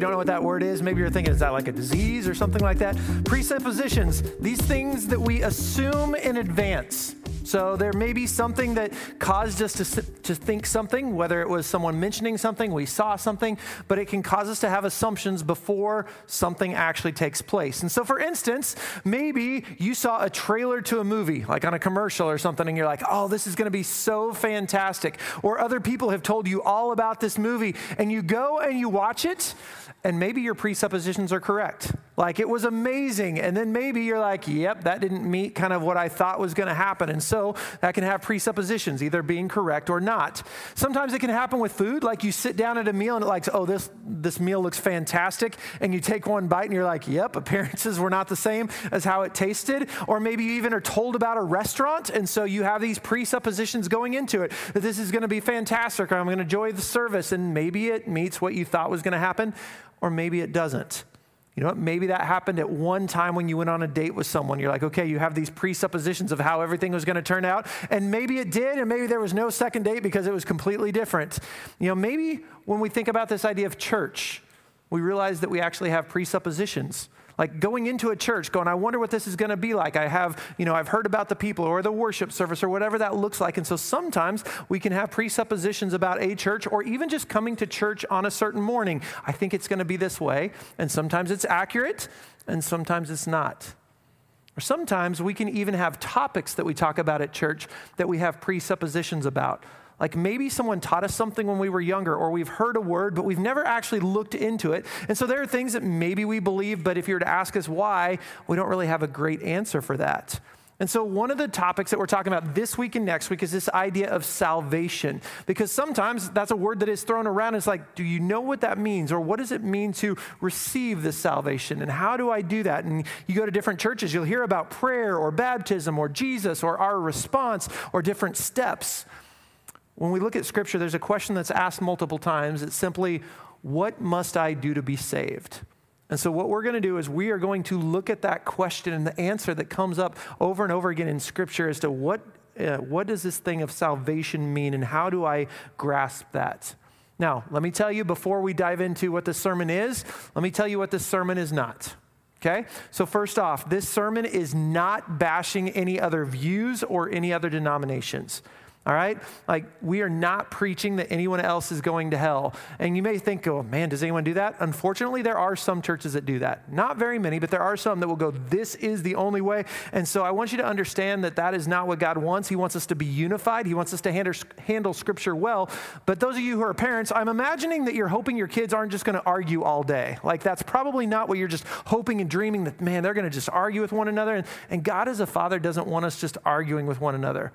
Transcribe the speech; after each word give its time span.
you 0.00 0.06
don't 0.06 0.12
know 0.12 0.16
what 0.16 0.28
that 0.28 0.42
word 0.42 0.62
is, 0.62 0.80
maybe 0.80 1.00
you're 1.00 1.10
thinking, 1.10 1.34
is 1.34 1.40
that 1.40 1.52
like 1.52 1.68
a 1.68 1.72
disease 1.72 2.26
or 2.26 2.34
something 2.34 2.62
like 2.62 2.78
that? 2.78 2.96
Presuppositions, 3.26 4.22
these 4.40 4.58
things 4.58 5.06
that 5.08 5.20
we 5.20 5.42
assume 5.42 6.14
in 6.14 6.38
advance. 6.38 7.14
So 7.44 7.76
there 7.76 7.92
may 7.92 8.12
be 8.12 8.26
something 8.26 8.74
that 8.74 8.92
caused 9.18 9.60
us 9.60 9.72
to, 9.72 10.02
to 10.02 10.34
think 10.34 10.66
something, 10.66 11.16
whether 11.16 11.42
it 11.42 11.48
was 11.48 11.66
someone 11.66 11.98
mentioning 11.98 12.38
something, 12.38 12.72
we 12.72 12.86
saw 12.86 13.16
something, 13.16 13.58
but 13.88 13.98
it 13.98 14.06
can 14.06 14.22
cause 14.22 14.48
us 14.48 14.60
to 14.60 14.70
have 14.70 14.84
assumptions 14.84 15.42
before 15.42 16.06
something 16.26 16.74
actually 16.74 17.12
takes 17.12 17.42
place. 17.42 17.82
And 17.82 17.90
so, 17.90 18.04
for 18.04 18.20
instance, 18.20 18.76
maybe 19.04 19.64
you 19.78 19.94
saw 19.94 20.22
a 20.22 20.30
trailer 20.30 20.80
to 20.82 21.00
a 21.00 21.04
movie, 21.04 21.44
like 21.44 21.64
on 21.64 21.74
a 21.74 21.78
commercial 21.78 22.28
or 22.28 22.38
something, 22.38 22.68
and 22.68 22.76
you're 22.76 22.86
like, 22.86 23.02
oh, 23.10 23.26
this 23.26 23.46
is 23.46 23.54
going 23.54 23.66
to 23.66 23.70
be 23.70 23.82
so 23.82 24.32
fantastic. 24.32 25.18
Or 25.42 25.58
other 25.58 25.80
people 25.80 26.10
have 26.10 26.22
told 26.22 26.46
you 26.46 26.62
all 26.62 26.92
about 26.92 27.20
this 27.20 27.36
movie, 27.36 27.74
and 27.98 28.12
you 28.12 28.22
go 28.22 28.60
and 28.60 28.78
you 28.78 28.88
watch 28.88 29.24
it, 29.24 29.54
and 30.04 30.18
maybe 30.18 30.40
your 30.40 30.54
presuppositions 30.54 31.32
are 31.32 31.40
correct. 31.40 31.92
Like 32.20 32.38
it 32.38 32.46
was 32.46 32.64
amazing. 32.64 33.40
And 33.40 33.56
then 33.56 33.72
maybe 33.72 34.02
you're 34.02 34.20
like, 34.20 34.46
yep, 34.46 34.84
that 34.84 35.00
didn't 35.00 35.28
meet 35.28 35.54
kind 35.54 35.72
of 35.72 35.80
what 35.80 35.96
I 35.96 36.10
thought 36.10 36.38
was 36.38 36.52
going 36.52 36.66
to 36.68 36.74
happen. 36.74 37.08
And 37.08 37.22
so 37.22 37.54
that 37.80 37.94
can 37.94 38.04
have 38.04 38.20
presuppositions, 38.20 39.02
either 39.02 39.22
being 39.22 39.48
correct 39.48 39.88
or 39.88 40.02
not. 40.02 40.42
Sometimes 40.74 41.14
it 41.14 41.20
can 41.20 41.30
happen 41.30 41.60
with 41.60 41.72
food. 41.72 42.04
Like 42.04 42.22
you 42.22 42.30
sit 42.30 42.58
down 42.58 42.76
at 42.76 42.88
a 42.88 42.92
meal 42.92 43.16
and 43.16 43.24
it 43.24 43.26
like, 43.26 43.46
oh, 43.54 43.64
this, 43.64 43.88
this 44.06 44.38
meal 44.38 44.60
looks 44.60 44.78
fantastic. 44.78 45.56
And 45.80 45.94
you 45.94 46.00
take 46.00 46.26
one 46.26 46.46
bite 46.46 46.64
and 46.64 46.74
you're 46.74 46.84
like, 46.84 47.08
yep, 47.08 47.36
appearances 47.36 47.98
were 47.98 48.10
not 48.10 48.28
the 48.28 48.36
same 48.36 48.68
as 48.92 49.02
how 49.02 49.22
it 49.22 49.32
tasted. 49.32 49.88
Or 50.06 50.20
maybe 50.20 50.44
you 50.44 50.52
even 50.52 50.74
are 50.74 50.80
told 50.82 51.16
about 51.16 51.38
a 51.38 51.42
restaurant. 51.42 52.10
And 52.10 52.28
so 52.28 52.44
you 52.44 52.64
have 52.64 52.82
these 52.82 52.98
presuppositions 52.98 53.88
going 53.88 54.12
into 54.12 54.42
it 54.42 54.52
that 54.74 54.80
this 54.80 54.98
is 54.98 55.10
going 55.10 55.22
to 55.22 55.28
be 55.28 55.40
fantastic 55.40 56.12
or 56.12 56.16
I'm 56.16 56.26
going 56.26 56.36
to 56.36 56.42
enjoy 56.42 56.72
the 56.72 56.82
service. 56.82 57.32
And 57.32 57.54
maybe 57.54 57.88
it 57.88 58.08
meets 58.08 58.42
what 58.42 58.52
you 58.52 58.66
thought 58.66 58.90
was 58.90 59.00
going 59.00 59.12
to 59.12 59.18
happen 59.18 59.54
or 60.02 60.10
maybe 60.10 60.42
it 60.42 60.52
doesn't. 60.52 61.04
You 61.60 61.66
know? 61.66 61.74
Maybe 61.74 62.06
that 62.06 62.22
happened 62.22 62.58
at 62.58 62.70
one 62.70 63.06
time 63.06 63.34
when 63.34 63.46
you 63.46 63.58
went 63.58 63.68
on 63.68 63.82
a 63.82 63.86
date 63.86 64.14
with 64.14 64.26
someone. 64.26 64.58
You're 64.58 64.70
like, 64.70 64.82
okay, 64.82 65.04
you 65.04 65.18
have 65.18 65.34
these 65.34 65.50
presuppositions 65.50 66.32
of 66.32 66.40
how 66.40 66.62
everything 66.62 66.90
was 66.90 67.04
going 67.04 67.16
to 67.16 67.22
turn 67.22 67.44
out. 67.44 67.66
And 67.90 68.10
maybe 68.10 68.38
it 68.38 68.50
did, 68.50 68.78
and 68.78 68.88
maybe 68.88 69.06
there 69.06 69.20
was 69.20 69.34
no 69.34 69.50
second 69.50 69.82
date 69.82 70.02
because 70.02 70.26
it 70.26 70.32
was 70.32 70.42
completely 70.42 70.90
different. 70.90 71.38
You 71.78 71.88
know, 71.88 71.94
maybe 71.94 72.44
when 72.64 72.80
we 72.80 72.88
think 72.88 73.08
about 73.08 73.28
this 73.28 73.44
idea 73.44 73.66
of 73.66 73.76
church, 73.76 74.42
we 74.88 75.02
realize 75.02 75.40
that 75.40 75.50
we 75.50 75.60
actually 75.60 75.90
have 75.90 76.08
presuppositions 76.08 77.10
like 77.40 77.58
going 77.58 77.86
into 77.86 78.10
a 78.10 78.16
church 78.16 78.52
going 78.52 78.68
i 78.68 78.74
wonder 78.74 78.98
what 78.98 79.10
this 79.10 79.26
is 79.26 79.34
going 79.34 79.48
to 79.48 79.56
be 79.56 79.72
like. 79.72 79.96
I 79.96 80.06
have 80.06 80.40
you 80.58 80.66
know 80.66 80.74
i've 80.74 80.88
heard 80.88 81.06
about 81.06 81.30
the 81.30 81.34
people 81.34 81.64
or 81.64 81.80
the 81.80 81.90
worship 81.90 82.30
service 82.30 82.62
or 82.62 82.68
whatever 82.68 82.98
that 82.98 83.16
looks 83.16 83.40
like. 83.40 83.56
And 83.56 83.66
so 83.66 83.76
sometimes 83.76 84.44
we 84.68 84.78
can 84.78 84.92
have 84.92 85.10
presuppositions 85.10 85.94
about 85.94 86.22
a 86.22 86.36
church 86.36 86.66
or 86.70 86.82
even 86.82 87.08
just 87.08 87.28
coming 87.28 87.56
to 87.56 87.66
church 87.66 88.04
on 88.10 88.26
a 88.26 88.30
certain 88.30 88.60
morning. 88.60 89.02
I 89.26 89.32
think 89.32 89.54
it's 89.54 89.66
going 89.66 89.78
to 89.78 89.84
be 89.86 89.96
this 89.96 90.20
way 90.20 90.52
and 90.78 90.90
sometimes 90.90 91.30
it's 91.30 91.46
accurate 91.46 92.08
and 92.46 92.62
sometimes 92.62 93.10
it's 93.10 93.26
not. 93.26 93.74
Or 94.56 94.60
sometimes 94.60 95.22
we 95.22 95.32
can 95.32 95.48
even 95.48 95.72
have 95.72 95.98
topics 95.98 96.52
that 96.54 96.66
we 96.66 96.74
talk 96.74 96.98
about 96.98 97.22
at 97.22 97.32
church 97.32 97.68
that 97.96 98.06
we 98.06 98.18
have 98.18 98.40
presuppositions 98.42 99.24
about 99.24 99.64
like 100.00 100.16
maybe 100.16 100.48
someone 100.48 100.80
taught 100.80 101.04
us 101.04 101.14
something 101.14 101.46
when 101.46 101.58
we 101.58 101.68
were 101.68 101.80
younger, 101.80 102.16
or 102.16 102.30
we've 102.30 102.48
heard 102.48 102.76
a 102.76 102.80
word, 102.80 103.14
but 103.14 103.24
we've 103.24 103.38
never 103.38 103.64
actually 103.66 104.00
looked 104.00 104.34
into 104.34 104.72
it. 104.72 104.86
And 105.08 105.16
so 105.16 105.26
there 105.26 105.42
are 105.42 105.46
things 105.46 105.74
that 105.74 105.82
maybe 105.82 106.24
we 106.24 106.40
believe, 106.40 106.82
but 106.82 106.96
if 106.96 107.06
you 107.06 107.14
were 107.14 107.20
to 107.20 107.28
ask 107.28 107.54
us 107.56 107.68
why, 107.68 108.18
we 108.48 108.56
don't 108.56 108.68
really 108.68 108.86
have 108.86 109.02
a 109.02 109.06
great 109.06 109.42
answer 109.42 109.82
for 109.82 109.96
that. 109.98 110.40
And 110.80 110.88
so, 110.88 111.04
one 111.04 111.30
of 111.30 111.36
the 111.36 111.46
topics 111.46 111.90
that 111.90 111.98
we're 111.98 112.06
talking 112.06 112.32
about 112.32 112.54
this 112.54 112.78
week 112.78 112.94
and 112.94 113.04
next 113.04 113.28
week 113.28 113.42
is 113.42 113.52
this 113.52 113.68
idea 113.68 114.08
of 114.08 114.24
salvation. 114.24 115.20
Because 115.44 115.70
sometimes 115.70 116.30
that's 116.30 116.52
a 116.52 116.56
word 116.56 116.80
that 116.80 116.88
is 116.88 117.02
thrown 117.02 117.26
around. 117.26 117.54
It's 117.54 117.66
like, 117.66 117.94
do 117.94 118.02
you 118.02 118.18
know 118.18 118.40
what 118.40 118.62
that 118.62 118.78
means? 118.78 119.12
Or 119.12 119.20
what 119.20 119.38
does 119.38 119.52
it 119.52 119.62
mean 119.62 119.92
to 119.94 120.16
receive 120.40 121.02
this 121.02 121.18
salvation? 121.18 121.82
And 121.82 121.90
how 121.90 122.16
do 122.16 122.30
I 122.30 122.40
do 122.40 122.62
that? 122.62 122.84
And 122.84 123.04
you 123.26 123.34
go 123.34 123.44
to 123.44 123.52
different 123.52 123.78
churches, 123.78 124.14
you'll 124.14 124.24
hear 124.24 124.42
about 124.42 124.70
prayer 124.70 125.18
or 125.18 125.30
baptism 125.30 125.98
or 125.98 126.08
Jesus 126.08 126.62
or 126.62 126.78
our 126.78 126.98
response 126.98 127.68
or 127.92 128.00
different 128.00 128.38
steps 128.38 129.04
when 130.00 130.12
we 130.12 130.18
look 130.18 130.34
at 130.34 130.46
Scripture, 130.46 130.78
there's 130.78 130.94
a 130.94 130.98
question 130.98 131.34
that's 131.34 131.50
asked 131.50 131.82
multiple 131.82 132.16
times. 132.16 132.62
It's 132.62 132.74
simply, 132.74 133.20
What 133.60 134.00
must 134.00 134.34
I 134.34 134.54
do 134.54 134.72
to 134.72 134.80
be 134.80 134.96
saved? 134.96 135.60
And 136.08 136.18
so, 136.18 136.30
what 136.30 136.48
we're 136.48 136.62
going 136.62 136.74
to 136.74 136.80
do 136.80 136.96
is 136.96 137.10
we 137.10 137.28
are 137.28 137.36
going 137.36 137.62
to 137.64 137.78
look 137.78 138.08
at 138.08 138.22
that 138.22 138.46
question 138.46 138.94
and 138.94 139.06
the 139.06 139.20
answer 139.20 139.52
that 139.52 139.68
comes 139.68 139.98
up 139.98 140.16
over 140.40 140.64
and 140.64 140.72
over 140.72 140.88
again 140.88 141.06
in 141.06 141.20
Scripture 141.20 141.68
as 141.68 141.80
to 141.80 141.90
what, 141.90 142.22
uh, 142.58 142.78
what 142.78 143.08
does 143.08 143.22
this 143.22 143.36
thing 143.36 143.60
of 143.60 143.70
salvation 143.70 144.54
mean 144.54 144.72
and 144.72 144.84
how 144.84 145.10
do 145.10 145.26
I 145.26 145.48
grasp 145.76 146.32
that? 146.32 146.74
Now, 147.18 147.44
let 147.50 147.62
me 147.62 147.70
tell 147.70 147.92
you 147.92 148.02
before 148.02 148.40
we 148.40 148.54
dive 148.54 148.80
into 148.80 149.12
what 149.12 149.26
the 149.26 149.34
sermon 149.34 149.68
is, 149.68 150.06
let 150.34 150.42
me 150.42 150.50
tell 150.50 150.66
you 150.66 150.78
what 150.78 150.90
this 150.90 151.04
sermon 151.04 151.36
is 151.36 151.52
not. 151.52 151.94
Okay? 152.38 152.64
So, 152.90 153.04
first 153.04 153.38
off, 153.38 153.68
this 153.68 153.86
sermon 153.86 154.24
is 154.24 154.54
not 154.54 155.18
bashing 155.18 155.68
any 155.68 156.00
other 156.00 156.24
views 156.24 156.82
or 156.82 157.10
any 157.10 157.34
other 157.34 157.50
denominations. 157.50 158.40
All 158.86 158.94
right? 158.94 159.18
Like, 159.46 159.66
we 159.82 160.00
are 160.00 160.08
not 160.08 160.50
preaching 160.50 160.96
that 160.96 161.12
anyone 161.12 161.38
else 161.38 161.70
is 161.70 161.82
going 161.82 162.12
to 162.12 162.18
hell. 162.18 162.54
And 162.78 162.96
you 162.96 163.02
may 163.02 163.18
think, 163.18 163.46
oh 163.46 163.62
man, 163.62 163.90
does 163.90 164.02
anyone 164.02 164.24
do 164.24 164.34
that? 164.34 164.56
Unfortunately, 164.58 165.20
there 165.20 165.36
are 165.36 165.54
some 165.54 165.82
churches 165.82 166.14
that 166.14 166.24
do 166.24 166.38
that. 166.38 166.72
Not 166.72 166.96
very 166.96 167.18
many, 167.18 167.38
but 167.38 167.50
there 167.50 167.60
are 167.60 167.76
some 167.76 168.00
that 168.00 168.08
will 168.08 168.16
go, 168.16 168.30
this 168.30 168.76
is 168.76 169.02
the 169.02 169.16
only 169.16 169.42
way. 169.42 169.66
And 169.92 170.08
so 170.08 170.24
I 170.24 170.30
want 170.30 170.52
you 170.52 170.58
to 170.58 170.64
understand 170.64 171.22
that 171.24 171.36
that 171.36 171.52
is 171.52 171.68
not 171.68 171.88
what 171.88 171.98
God 171.98 172.16
wants. 172.16 172.48
He 172.48 172.56
wants 172.56 172.74
us 172.74 172.86
to 172.86 172.94
be 172.94 173.04
unified, 173.04 173.66
He 173.66 173.74
wants 173.74 173.92
us 173.92 174.00
to 174.00 174.12
handle, 174.12 174.32
handle 174.66 174.94
Scripture 174.94 175.36
well. 175.36 175.68
But 176.06 176.18
those 176.18 176.36
of 176.36 176.40
you 176.40 176.56
who 176.56 176.62
are 176.62 176.72
parents, 176.72 177.12
I'm 177.14 177.28
imagining 177.28 177.84
that 177.84 177.94
you're 177.94 178.08
hoping 178.08 178.38
your 178.38 178.48
kids 178.48 178.72
aren't 178.72 178.92
just 178.92 179.04
going 179.04 179.18
to 179.18 179.24
argue 179.26 179.62
all 179.62 179.82
day. 179.82 180.16
Like, 180.24 180.42
that's 180.42 180.62
probably 180.62 181.06
not 181.06 181.28
what 181.28 181.36
you're 181.36 181.48
just 181.48 181.66
hoping 181.84 182.22
and 182.22 182.30
dreaming 182.30 182.64
that, 182.64 182.80
man, 182.80 183.02
they're 183.02 183.14
going 183.14 183.24
to 183.24 183.30
just 183.30 183.50
argue 183.50 183.82
with 183.82 183.92
one 183.92 184.08
another. 184.08 184.36
And, 184.36 184.46
and 184.70 184.82
God, 184.82 185.06
as 185.06 185.20
a 185.20 185.26
father, 185.26 185.58
doesn't 185.58 185.86
want 185.86 186.06
us 186.06 186.18
just 186.18 186.38
arguing 186.46 186.86
with 186.86 186.98
one 186.98 187.14
another. 187.14 187.52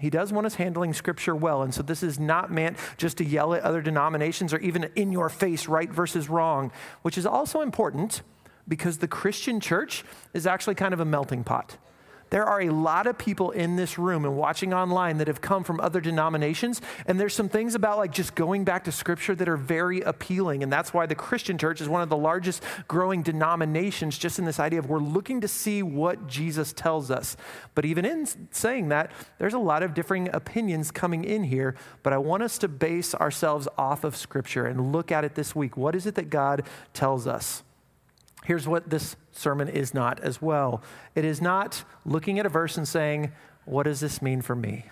He 0.00 0.10
does 0.10 0.32
want 0.32 0.46
us 0.46 0.54
handling 0.54 0.94
scripture 0.94 1.36
well. 1.36 1.62
And 1.62 1.74
so 1.74 1.82
this 1.82 2.02
is 2.02 2.18
not 2.18 2.50
meant 2.50 2.78
just 2.96 3.18
to 3.18 3.24
yell 3.24 3.54
at 3.54 3.62
other 3.62 3.82
denominations 3.82 4.54
or 4.54 4.58
even 4.58 4.84
in 4.96 5.12
your 5.12 5.28
face, 5.28 5.68
right 5.68 5.90
versus 5.90 6.28
wrong, 6.28 6.72
which 7.02 7.18
is 7.18 7.26
also 7.26 7.60
important 7.60 8.22
because 8.66 8.98
the 8.98 9.08
Christian 9.08 9.60
church 9.60 10.04
is 10.32 10.46
actually 10.46 10.74
kind 10.74 10.94
of 10.94 11.00
a 11.00 11.04
melting 11.04 11.44
pot. 11.44 11.76
There 12.30 12.44
are 12.44 12.60
a 12.60 12.70
lot 12.70 13.06
of 13.06 13.18
people 13.18 13.50
in 13.50 13.76
this 13.76 13.98
room 13.98 14.24
and 14.24 14.36
watching 14.36 14.72
online 14.72 15.18
that 15.18 15.26
have 15.26 15.40
come 15.40 15.64
from 15.64 15.80
other 15.80 16.00
denominations. 16.00 16.80
And 17.06 17.18
there's 17.18 17.34
some 17.34 17.48
things 17.48 17.74
about 17.74 17.98
like 17.98 18.12
just 18.12 18.34
going 18.36 18.64
back 18.64 18.84
to 18.84 18.92
scripture 18.92 19.34
that 19.34 19.48
are 19.48 19.56
very 19.56 20.00
appealing. 20.00 20.62
And 20.62 20.72
that's 20.72 20.94
why 20.94 21.06
the 21.06 21.16
Christian 21.16 21.58
church 21.58 21.80
is 21.80 21.88
one 21.88 22.02
of 22.02 22.08
the 22.08 22.16
largest 22.16 22.62
growing 22.86 23.22
denominations, 23.22 24.16
just 24.16 24.38
in 24.38 24.44
this 24.44 24.60
idea 24.60 24.78
of 24.78 24.86
we're 24.86 24.98
looking 24.98 25.40
to 25.40 25.48
see 25.48 25.82
what 25.82 26.28
Jesus 26.28 26.72
tells 26.72 27.10
us. 27.10 27.36
But 27.74 27.84
even 27.84 28.04
in 28.04 28.26
saying 28.52 28.88
that, 28.90 29.10
there's 29.38 29.54
a 29.54 29.58
lot 29.58 29.82
of 29.82 29.92
differing 29.92 30.28
opinions 30.32 30.92
coming 30.92 31.24
in 31.24 31.44
here. 31.44 31.74
But 32.02 32.12
I 32.12 32.18
want 32.18 32.44
us 32.44 32.58
to 32.58 32.68
base 32.68 33.14
ourselves 33.14 33.66
off 33.76 34.04
of 34.04 34.16
scripture 34.16 34.66
and 34.66 34.92
look 34.92 35.10
at 35.10 35.24
it 35.24 35.34
this 35.34 35.56
week. 35.56 35.76
What 35.76 35.96
is 35.96 36.06
it 36.06 36.14
that 36.14 36.30
God 36.30 36.64
tells 36.94 37.26
us? 37.26 37.64
Here's 38.44 38.66
what 38.66 38.88
this 38.88 39.16
sermon 39.32 39.68
is 39.68 39.92
not 39.92 40.20
as 40.20 40.40
well 40.40 40.82
it 41.14 41.24
is 41.24 41.40
not 41.40 41.84
looking 42.04 42.38
at 42.38 42.46
a 42.46 42.48
verse 42.48 42.76
and 42.76 42.86
saying, 42.88 43.32
What 43.64 43.84
does 43.84 44.00
this 44.00 44.22
mean 44.22 44.42
for 44.42 44.54
me? 44.54 44.86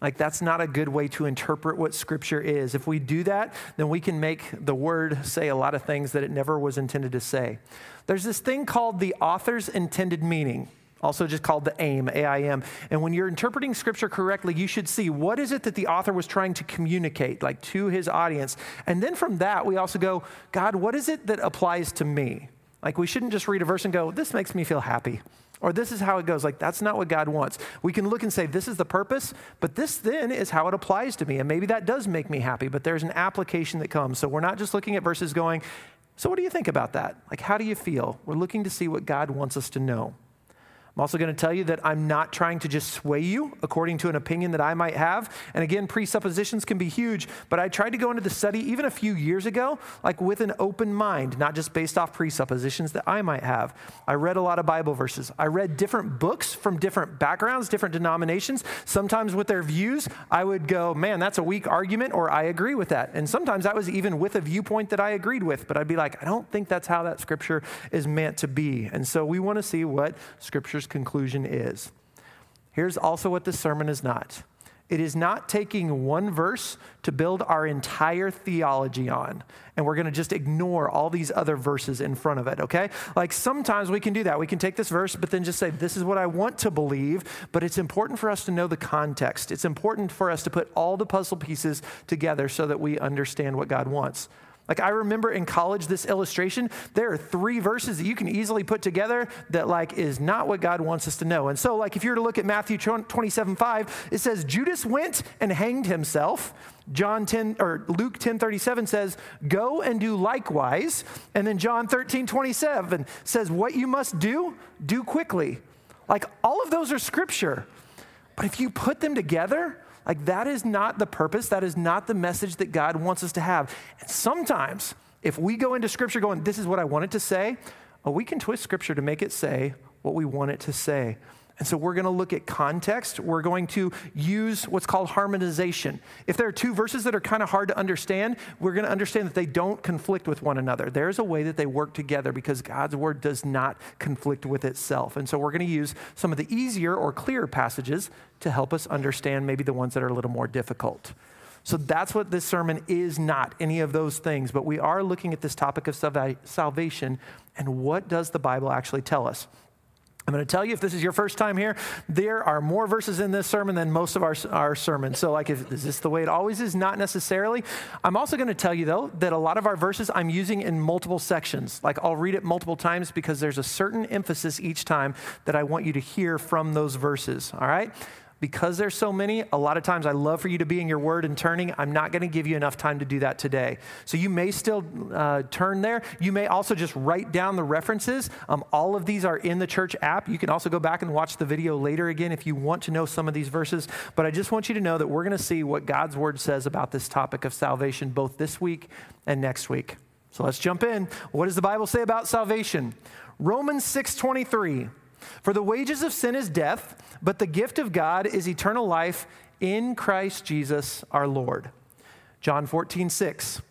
Like, 0.00 0.16
that's 0.16 0.40
not 0.40 0.60
a 0.60 0.68
good 0.68 0.88
way 0.88 1.08
to 1.08 1.24
interpret 1.24 1.76
what 1.76 1.92
Scripture 1.92 2.40
is. 2.40 2.76
If 2.76 2.86
we 2.86 3.00
do 3.00 3.24
that, 3.24 3.52
then 3.76 3.88
we 3.88 3.98
can 3.98 4.20
make 4.20 4.44
the 4.52 4.74
Word 4.74 5.26
say 5.26 5.48
a 5.48 5.56
lot 5.56 5.74
of 5.74 5.82
things 5.82 6.12
that 6.12 6.22
it 6.22 6.30
never 6.30 6.56
was 6.56 6.78
intended 6.78 7.10
to 7.12 7.20
say. 7.20 7.58
There's 8.06 8.22
this 8.22 8.38
thing 8.38 8.64
called 8.64 9.00
the 9.00 9.14
author's 9.20 9.68
intended 9.68 10.22
meaning 10.22 10.68
also 11.00 11.26
just 11.26 11.42
called 11.42 11.64
the 11.64 11.74
aim 11.80 12.10
aim 12.12 12.62
and 12.90 13.02
when 13.02 13.12
you're 13.12 13.28
interpreting 13.28 13.74
scripture 13.74 14.08
correctly 14.08 14.54
you 14.54 14.66
should 14.66 14.88
see 14.88 15.10
what 15.10 15.38
is 15.38 15.52
it 15.52 15.62
that 15.62 15.74
the 15.74 15.86
author 15.86 16.12
was 16.12 16.26
trying 16.26 16.54
to 16.54 16.64
communicate 16.64 17.42
like 17.42 17.60
to 17.60 17.86
his 17.86 18.08
audience. 18.08 18.56
And 18.86 19.02
then 19.02 19.14
from 19.14 19.38
that 19.38 19.66
we 19.66 19.76
also 19.76 19.98
go 19.98 20.24
god 20.52 20.74
what 20.74 20.94
is 20.94 21.08
it 21.08 21.26
that 21.26 21.38
applies 21.40 21.92
to 21.92 22.04
me? 22.04 22.48
Like 22.82 22.98
we 22.98 23.06
shouldn't 23.06 23.32
just 23.32 23.48
read 23.48 23.62
a 23.62 23.64
verse 23.64 23.84
and 23.84 23.92
go 23.92 24.10
this 24.10 24.34
makes 24.34 24.54
me 24.54 24.64
feel 24.64 24.80
happy 24.80 25.20
or 25.60 25.72
this 25.72 25.90
is 25.90 25.98
how 26.00 26.18
it 26.18 26.26
goes. 26.26 26.44
Like 26.44 26.58
that's 26.58 26.80
not 26.80 26.96
what 26.96 27.08
god 27.08 27.28
wants. 27.28 27.58
We 27.82 27.92
can 27.92 28.08
look 28.08 28.22
and 28.22 28.32
say 28.32 28.46
this 28.46 28.68
is 28.68 28.76
the 28.76 28.84
purpose 28.84 29.34
but 29.60 29.76
this 29.76 29.96
then 29.98 30.32
is 30.32 30.50
how 30.50 30.68
it 30.68 30.74
applies 30.74 31.16
to 31.16 31.26
me 31.26 31.38
and 31.38 31.48
maybe 31.48 31.66
that 31.66 31.86
does 31.86 32.08
make 32.08 32.28
me 32.30 32.40
happy 32.40 32.68
but 32.68 32.84
there's 32.84 33.02
an 33.02 33.12
application 33.12 33.80
that 33.80 33.88
comes. 33.88 34.18
So 34.18 34.28
we're 34.28 34.40
not 34.40 34.58
just 34.58 34.74
looking 34.74 34.96
at 34.96 35.02
verses 35.02 35.32
going 35.32 35.62
so 36.16 36.28
what 36.28 36.34
do 36.34 36.42
you 36.42 36.50
think 36.50 36.66
about 36.66 36.94
that? 36.94 37.16
Like 37.30 37.40
how 37.40 37.58
do 37.58 37.64
you 37.64 37.76
feel? 37.76 38.18
We're 38.26 38.34
looking 38.34 38.64
to 38.64 38.70
see 38.70 38.88
what 38.88 39.06
god 39.06 39.30
wants 39.30 39.56
us 39.56 39.70
to 39.70 39.80
know 39.80 40.14
I'm 40.98 41.02
also 41.02 41.16
going 41.16 41.32
to 41.32 41.40
tell 41.40 41.52
you 41.52 41.62
that 41.64 41.78
I'm 41.86 42.08
not 42.08 42.32
trying 42.32 42.58
to 42.58 42.66
just 42.66 42.92
sway 42.92 43.20
you 43.20 43.56
according 43.62 43.98
to 43.98 44.08
an 44.08 44.16
opinion 44.16 44.50
that 44.50 44.60
I 44.60 44.74
might 44.74 44.96
have. 44.96 45.32
And 45.54 45.62
again, 45.62 45.86
presuppositions 45.86 46.64
can 46.64 46.76
be 46.76 46.88
huge, 46.88 47.28
but 47.48 47.60
I 47.60 47.68
tried 47.68 47.90
to 47.90 47.98
go 47.98 48.10
into 48.10 48.20
the 48.20 48.30
study 48.30 48.58
even 48.68 48.84
a 48.84 48.90
few 48.90 49.14
years 49.14 49.46
ago, 49.46 49.78
like 50.02 50.20
with 50.20 50.40
an 50.40 50.54
open 50.58 50.92
mind, 50.92 51.38
not 51.38 51.54
just 51.54 51.72
based 51.72 51.96
off 51.96 52.12
presuppositions 52.12 52.90
that 52.94 53.04
I 53.06 53.22
might 53.22 53.44
have. 53.44 53.76
I 54.08 54.14
read 54.14 54.36
a 54.36 54.42
lot 54.42 54.58
of 54.58 54.66
Bible 54.66 54.92
verses. 54.92 55.30
I 55.38 55.46
read 55.46 55.76
different 55.76 56.18
books 56.18 56.52
from 56.52 56.80
different 56.80 57.20
backgrounds, 57.20 57.68
different 57.68 57.92
denominations. 57.92 58.64
Sometimes 58.84 59.36
with 59.36 59.46
their 59.46 59.62
views, 59.62 60.08
I 60.32 60.42
would 60.42 60.66
go, 60.66 60.94
man, 60.94 61.20
that's 61.20 61.38
a 61.38 61.44
weak 61.44 61.68
argument, 61.68 62.12
or 62.12 62.28
I 62.28 62.42
agree 62.42 62.74
with 62.74 62.88
that. 62.88 63.10
And 63.14 63.30
sometimes 63.30 63.66
I 63.66 63.72
was 63.72 63.88
even 63.88 64.18
with 64.18 64.34
a 64.34 64.40
viewpoint 64.40 64.90
that 64.90 64.98
I 64.98 65.10
agreed 65.10 65.44
with, 65.44 65.68
but 65.68 65.76
I'd 65.76 65.86
be 65.86 65.94
like, 65.94 66.20
I 66.20 66.24
don't 66.24 66.50
think 66.50 66.66
that's 66.66 66.88
how 66.88 67.04
that 67.04 67.20
scripture 67.20 67.62
is 67.92 68.08
meant 68.08 68.38
to 68.38 68.48
be. 68.48 68.90
And 68.92 69.06
so 69.06 69.24
we 69.24 69.38
want 69.38 69.58
to 69.58 69.62
see 69.62 69.84
what 69.84 70.16
scripture's 70.40 70.87
conclusion 70.88 71.44
is. 71.44 71.92
Here's 72.72 72.96
also 72.96 73.30
what 73.30 73.44
this 73.44 73.58
sermon 73.58 73.88
is 73.88 74.02
not 74.02 74.42
it 74.88 75.00
is 75.00 75.14
not 75.14 75.50
taking 75.50 76.06
one 76.06 76.30
verse 76.30 76.78
to 77.02 77.12
build 77.12 77.42
our 77.42 77.66
entire 77.66 78.30
theology 78.30 79.10
on, 79.10 79.44
and 79.76 79.84
we're 79.84 79.94
going 79.94 80.06
to 80.06 80.10
just 80.10 80.32
ignore 80.32 80.88
all 80.88 81.10
these 81.10 81.30
other 81.34 81.56
verses 81.56 82.00
in 82.00 82.14
front 82.14 82.40
of 82.40 82.46
it, 82.46 82.58
okay? 82.58 82.88
Like 83.14 83.34
sometimes 83.34 83.90
we 83.90 84.00
can 84.00 84.14
do 84.14 84.22
that. 84.24 84.38
We 84.38 84.46
can 84.46 84.58
take 84.58 84.76
this 84.76 84.88
verse, 84.88 85.14
but 85.14 85.30
then 85.30 85.44
just 85.44 85.58
say, 85.58 85.68
This 85.68 85.96
is 85.96 86.04
what 86.04 86.16
I 86.16 86.24
want 86.24 86.56
to 86.58 86.70
believe, 86.70 87.22
but 87.52 87.62
it's 87.62 87.76
important 87.76 88.18
for 88.18 88.30
us 88.30 88.46
to 88.46 88.50
know 88.50 88.66
the 88.66 88.78
context. 88.78 89.52
It's 89.52 89.66
important 89.66 90.10
for 90.10 90.30
us 90.30 90.42
to 90.44 90.50
put 90.50 90.72
all 90.74 90.96
the 90.96 91.06
puzzle 91.06 91.36
pieces 91.36 91.82
together 92.06 92.48
so 92.48 92.66
that 92.66 92.80
we 92.80 92.98
understand 92.98 93.56
what 93.56 93.68
God 93.68 93.88
wants. 93.88 94.30
Like 94.68 94.80
I 94.80 94.90
remember 94.90 95.32
in 95.32 95.46
college 95.46 95.86
this 95.86 96.04
illustration, 96.04 96.70
there 96.92 97.10
are 97.10 97.16
three 97.16 97.58
verses 97.58 97.98
that 97.98 98.04
you 98.04 98.14
can 98.14 98.28
easily 98.28 98.62
put 98.62 98.82
together 98.82 99.28
that 99.50 99.66
like 99.66 99.94
is 99.94 100.20
not 100.20 100.46
what 100.46 100.60
God 100.60 100.82
wants 100.82 101.08
us 101.08 101.16
to 101.18 101.24
know. 101.24 101.48
And 101.48 101.58
so 101.58 101.76
like 101.76 101.96
if 101.96 102.04
you 102.04 102.10
were 102.10 102.16
to 102.16 102.22
look 102.22 102.36
at 102.36 102.44
Matthew 102.44 102.76
27, 102.76 103.56
5, 103.56 104.08
it 104.12 104.18
says 104.18 104.44
Judas 104.44 104.84
went 104.84 105.22
and 105.40 105.50
hanged 105.50 105.86
himself. 105.86 106.52
John 106.92 107.26
10 107.26 107.56
or 107.60 107.84
Luke 107.88 108.18
10 108.18 108.38
37 108.38 108.86
says, 108.86 109.16
Go 109.46 109.82
and 109.82 109.98
do 109.98 110.16
likewise. 110.16 111.04
And 111.34 111.46
then 111.46 111.58
John 111.58 111.88
13 111.88 112.26
27 112.26 113.06
says, 113.24 113.50
What 113.50 113.74
you 113.74 113.86
must 113.86 114.18
do, 114.18 114.54
do 114.84 115.02
quickly. 115.02 115.58
Like 116.08 116.26
all 116.44 116.62
of 116.62 116.70
those 116.70 116.92
are 116.92 116.98
scripture. 116.98 117.66
But 118.36 118.46
if 118.46 118.60
you 118.60 118.70
put 118.70 119.00
them 119.00 119.14
together, 119.14 119.78
like, 120.08 120.24
that 120.24 120.46
is 120.46 120.64
not 120.64 120.98
the 120.98 121.06
purpose. 121.06 121.50
That 121.50 121.62
is 121.62 121.76
not 121.76 122.06
the 122.06 122.14
message 122.14 122.56
that 122.56 122.72
God 122.72 122.96
wants 122.96 123.22
us 123.22 123.32
to 123.32 123.40
have. 123.40 123.74
And 124.00 124.10
sometimes, 124.10 124.94
if 125.22 125.38
we 125.38 125.56
go 125.56 125.74
into 125.74 125.88
Scripture 125.88 126.18
going, 126.18 126.42
this 126.42 126.58
is 126.58 126.66
what 126.66 126.78
I 126.78 126.84
want 126.84 127.04
it 127.04 127.10
to 127.12 127.20
say, 127.20 127.58
oh, 128.04 128.10
we 128.10 128.24
can 128.24 128.38
twist 128.38 128.62
Scripture 128.62 128.94
to 128.94 129.02
make 129.02 129.20
it 129.20 129.32
say 129.32 129.74
what 130.02 130.14
we 130.14 130.24
want 130.24 130.50
it 130.50 130.60
to 130.60 130.72
say. 130.72 131.18
And 131.58 131.66
so 131.66 131.76
we're 131.76 131.94
going 131.94 132.04
to 132.04 132.10
look 132.10 132.32
at 132.32 132.46
context. 132.46 133.18
We're 133.18 133.42
going 133.42 133.66
to 133.68 133.90
use 134.14 134.68
what's 134.68 134.86
called 134.86 135.08
harmonization. 135.08 136.00
If 136.26 136.36
there 136.36 136.46
are 136.46 136.52
two 136.52 136.72
verses 136.72 137.04
that 137.04 137.14
are 137.14 137.20
kind 137.20 137.42
of 137.42 137.50
hard 137.50 137.68
to 137.68 137.76
understand, 137.76 138.36
we're 138.60 138.74
going 138.74 138.84
to 138.84 138.90
understand 138.90 139.26
that 139.26 139.34
they 139.34 139.46
don't 139.46 139.82
conflict 139.82 140.28
with 140.28 140.40
one 140.40 140.58
another. 140.58 140.88
There's 140.88 141.18
a 141.18 141.24
way 141.24 141.42
that 141.42 141.56
they 141.56 141.66
work 141.66 141.94
together 141.94 142.32
because 142.32 142.62
God's 142.62 142.94
word 142.94 143.20
does 143.20 143.44
not 143.44 143.76
conflict 143.98 144.46
with 144.46 144.64
itself. 144.64 145.16
And 145.16 145.28
so 145.28 145.36
we're 145.36 145.50
going 145.50 145.66
to 145.66 145.72
use 145.72 145.96
some 146.14 146.30
of 146.30 146.38
the 146.38 146.46
easier 146.54 146.94
or 146.94 147.12
clearer 147.12 147.48
passages 147.48 148.10
to 148.40 148.52
help 148.52 148.72
us 148.72 148.86
understand 148.86 149.46
maybe 149.46 149.64
the 149.64 149.72
ones 149.72 149.94
that 149.94 150.02
are 150.02 150.08
a 150.08 150.14
little 150.14 150.30
more 150.30 150.46
difficult. 150.46 151.12
So 151.64 151.76
that's 151.76 152.14
what 152.14 152.30
this 152.30 152.44
sermon 152.44 152.84
is 152.86 153.18
not, 153.18 153.54
any 153.58 153.80
of 153.80 153.92
those 153.92 154.18
things. 154.18 154.52
But 154.52 154.64
we 154.64 154.78
are 154.78 155.02
looking 155.02 155.32
at 155.32 155.40
this 155.40 155.56
topic 155.56 155.88
of 155.88 155.96
salvation 156.44 157.18
and 157.56 157.82
what 157.82 158.08
does 158.08 158.30
the 158.30 158.38
Bible 158.38 158.70
actually 158.70 159.02
tell 159.02 159.26
us? 159.26 159.48
I'm 160.28 160.34
going 160.34 160.44
to 160.44 160.50
tell 160.50 160.62
you, 160.62 160.74
if 160.74 160.80
this 160.80 160.92
is 160.92 161.02
your 161.02 161.12
first 161.12 161.38
time 161.38 161.56
here, 161.56 161.74
there 162.06 162.44
are 162.44 162.60
more 162.60 162.86
verses 162.86 163.18
in 163.18 163.30
this 163.30 163.46
sermon 163.46 163.74
than 163.74 163.90
most 163.90 164.14
of 164.14 164.22
our, 164.22 164.36
our 164.50 164.74
sermons. 164.74 165.18
So, 165.18 165.32
like, 165.32 165.48
if, 165.48 165.72
is 165.72 165.84
this 165.84 166.00
the 166.00 166.10
way 166.10 166.20
it 166.20 166.28
always 166.28 166.60
is? 166.60 166.74
Not 166.74 166.98
necessarily. 166.98 167.64
I'm 168.04 168.14
also 168.14 168.36
going 168.36 168.48
to 168.48 168.54
tell 168.54 168.74
you, 168.74 168.84
though, 168.84 169.10
that 169.20 169.32
a 169.32 169.38
lot 169.38 169.56
of 169.56 169.64
our 169.64 169.74
verses 169.74 170.10
I'm 170.14 170.28
using 170.28 170.60
in 170.60 170.78
multiple 170.80 171.18
sections. 171.18 171.80
Like, 171.82 171.98
I'll 172.04 172.14
read 172.14 172.34
it 172.34 172.44
multiple 172.44 172.76
times 172.76 173.10
because 173.10 173.40
there's 173.40 173.56
a 173.56 173.62
certain 173.62 174.04
emphasis 174.04 174.60
each 174.60 174.84
time 174.84 175.14
that 175.46 175.56
I 175.56 175.62
want 175.62 175.86
you 175.86 175.94
to 175.94 176.00
hear 176.00 176.36
from 176.36 176.74
those 176.74 176.96
verses. 176.96 177.50
All 177.58 177.66
right? 177.66 177.90
Because 178.40 178.78
there's 178.78 178.94
so 178.94 179.12
many, 179.12 179.44
a 179.52 179.58
lot 179.58 179.76
of 179.76 179.82
times 179.82 180.06
I 180.06 180.12
love 180.12 180.40
for 180.40 180.48
you 180.48 180.58
to 180.58 180.66
be 180.66 180.80
in 180.80 180.88
your 180.88 180.98
word 180.98 181.24
and 181.24 181.36
turning. 181.36 181.74
I'm 181.76 181.92
not 181.92 182.12
going 182.12 182.22
to 182.22 182.28
give 182.28 182.46
you 182.46 182.56
enough 182.56 182.76
time 182.76 183.00
to 183.00 183.04
do 183.04 183.18
that 183.20 183.38
today. 183.38 183.78
So 184.04 184.16
you 184.16 184.30
may 184.30 184.50
still 184.50 184.84
uh, 185.12 185.42
turn 185.50 185.82
there. 185.82 186.02
You 186.20 186.30
may 186.30 186.46
also 186.46 186.74
just 186.74 186.94
write 186.94 187.32
down 187.32 187.56
the 187.56 187.64
references. 187.64 188.30
Um, 188.48 188.64
all 188.72 188.94
of 188.94 189.06
these 189.06 189.24
are 189.24 189.36
in 189.36 189.58
the 189.58 189.66
church 189.66 189.96
app. 190.02 190.28
You 190.28 190.38
can 190.38 190.50
also 190.50 190.70
go 190.70 190.78
back 190.78 191.02
and 191.02 191.12
watch 191.12 191.36
the 191.36 191.44
video 191.44 191.76
later 191.76 192.08
again 192.08 192.30
if 192.30 192.46
you 192.46 192.54
want 192.54 192.82
to 192.84 192.90
know 192.90 193.06
some 193.06 193.26
of 193.26 193.34
these 193.34 193.48
verses. 193.48 193.88
But 194.14 194.26
I 194.26 194.30
just 194.30 194.52
want 194.52 194.68
you 194.68 194.74
to 194.76 194.80
know 194.80 194.98
that 194.98 195.08
we're 195.08 195.24
going 195.24 195.36
to 195.36 195.42
see 195.42 195.64
what 195.64 195.84
God's 195.84 196.16
word 196.16 196.38
says 196.38 196.66
about 196.66 196.92
this 196.92 197.08
topic 197.08 197.44
of 197.44 197.52
salvation 197.52 198.10
both 198.10 198.38
this 198.38 198.60
week 198.60 198.88
and 199.26 199.40
next 199.40 199.68
week. 199.68 199.96
So 200.30 200.44
let's 200.44 200.58
jump 200.58 200.84
in. 200.84 201.08
What 201.32 201.46
does 201.46 201.56
the 201.56 201.62
Bible 201.62 201.86
say 201.86 202.02
about 202.02 202.28
salvation? 202.28 202.94
Romans 203.38 203.84
6:23. 203.84 204.90
For 205.42 205.52
the 205.52 205.62
wages 205.62 206.02
of 206.02 206.12
sin 206.12 206.34
is 206.34 206.48
death, 206.48 207.18
but 207.22 207.38
the 207.38 207.46
gift 207.46 207.78
of 207.78 207.92
God 207.92 208.26
is 208.26 208.48
eternal 208.48 208.86
life 208.86 209.26
in 209.60 209.94
Christ 209.94 210.44
Jesus 210.44 211.04
our 211.10 211.26
Lord. 211.26 211.70
John 212.40 212.66
14, 212.66 213.10
6. 213.10 213.62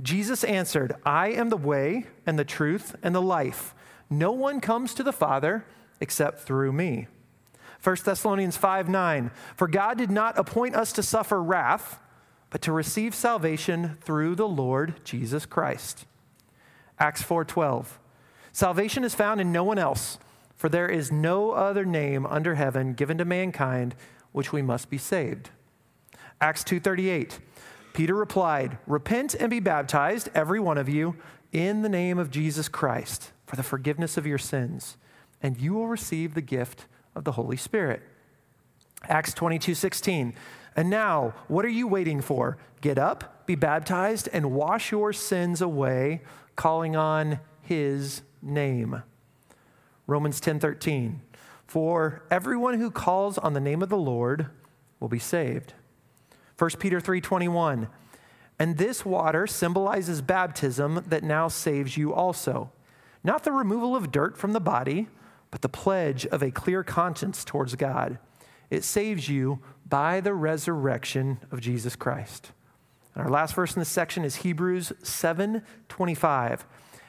Jesus 0.00 0.44
answered, 0.44 0.94
I 1.04 1.28
am 1.28 1.48
the 1.48 1.56
way 1.56 2.06
and 2.26 2.38
the 2.38 2.44
truth 2.44 2.94
and 3.02 3.14
the 3.14 3.22
life. 3.22 3.74
No 4.10 4.32
one 4.32 4.60
comes 4.60 4.94
to 4.94 5.02
the 5.02 5.12
Father 5.12 5.64
except 6.00 6.40
through 6.40 6.72
me. 6.72 7.08
1 7.82 7.96
Thessalonians 8.04 8.56
5 8.56 8.88
9. 8.88 9.30
For 9.56 9.68
God 9.68 9.98
did 9.98 10.10
not 10.10 10.38
appoint 10.38 10.74
us 10.74 10.92
to 10.92 11.02
suffer 11.02 11.42
wrath, 11.42 12.00
but 12.50 12.62
to 12.62 12.72
receive 12.72 13.14
salvation 13.14 13.98
through 14.00 14.34
the 14.34 14.48
Lord 14.48 15.04
Jesus 15.04 15.46
Christ. 15.46 16.06
Acts 16.98 17.22
4 17.22 17.44
12. 17.44 17.98
Salvation 18.52 19.04
is 19.04 19.14
found 19.14 19.40
in 19.40 19.52
no 19.52 19.62
one 19.62 19.78
else. 19.78 20.18
For 20.58 20.68
there 20.68 20.88
is 20.88 21.12
no 21.12 21.52
other 21.52 21.84
name 21.84 22.26
under 22.26 22.56
heaven 22.56 22.92
given 22.92 23.16
to 23.18 23.24
mankind 23.24 23.94
which 24.32 24.52
we 24.52 24.60
must 24.60 24.90
be 24.90 24.98
saved. 24.98 25.50
Acts 26.40 26.64
2:38. 26.64 27.38
Peter 27.94 28.14
replied, 28.14 28.78
"Repent 28.86 29.34
and 29.34 29.50
be 29.50 29.60
baptized 29.60 30.28
every 30.34 30.60
one 30.60 30.76
of 30.76 30.88
you 30.88 31.16
in 31.52 31.82
the 31.82 31.88
name 31.88 32.18
of 32.18 32.30
Jesus 32.30 32.68
Christ 32.68 33.32
for 33.46 33.56
the 33.56 33.62
forgiveness 33.62 34.16
of 34.16 34.26
your 34.26 34.38
sins, 34.38 34.96
and 35.40 35.56
you 35.56 35.74
will 35.74 35.88
receive 35.88 36.34
the 36.34 36.42
gift 36.42 36.86
of 37.14 37.24
the 37.24 37.32
Holy 37.32 37.56
Spirit." 37.56 38.02
Acts 39.08 39.32
22:16. 39.32 40.34
And 40.76 40.90
now, 40.90 41.34
what 41.46 41.64
are 41.64 41.70
you 41.70 41.86
waiting 41.86 42.20
for? 42.20 42.56
Get 42.80 42.98
up, 42.98 43.46
be 43.46 43.54
baptized, 43.54 44.28
and 44.32 44.52
wash 44.52 44.92
your 44.92 45.12
sins 45.12 45.60
away, 45.60 46.22
calling 46.56 46.94
on 46.94 47.40
his 47.62 48.22
name. 48.42 49.02
Romans 50.08 50.40
10:13. 50.40 51.20
For 51.66 52.22
everyone 52.30 52.80
who 52.80 52.90
calls 52.90 53.38
on 53.38 53.52
the 53.52 53.60
name 53.60 53.82
of 53.82 53.90
the 53.90 53.96
Lord 53.96 54.46
will 54.98 55.08
be 55.08 55.18
saved. 55.18 55.74
1 56.56 56.80
Peter 56.80 56.98
3:21. 56.98 57.88
And 58.58 58.78
this 58.78 59.04
water 59.04 59.46
symbolizes 59.46 60.20
baptism 60.22 61.04
that 61.06 61.22
now 61.22 61.46
saves 61.46 61.96
you 61.96 62.12
also. 62.12 62.72
Not 63.22 63.44
the 63.44 63.52
removal 63.52 63.94
of 63.94 64.10
dirt 64.10 64.36
from 64.36 64.52
the 64.52 64.60
body, 64.60 65.08
but 65.50 65.60
the 65.62 65.68
pledge 65.68 66.26
of 66.26 66.42
a 66.42 66.50
clear 66.50 66.82
conscience 66.82 67.44
towards 67.44 67.76
God. 67.76 68.18
It 68.70 68.84
saves 68.84 69.28
you 69.28 69.60
by 69.86 70.20
the 70.20 70.34
resurrection 70.34 71.38
of 71.52 71.60
Jesus 71.60 71.96
Christ. 71.96 72.52
And 73.14 73.24
our 73.24 73.30
last 73.30 73.54
verse 73.54 73.76
in 73.76 73.80
this 73.80 73.88
section 73.88 74.24
is 74.24 74.36
Hebrews 74.36 74.92
7:25. 75.02 76.66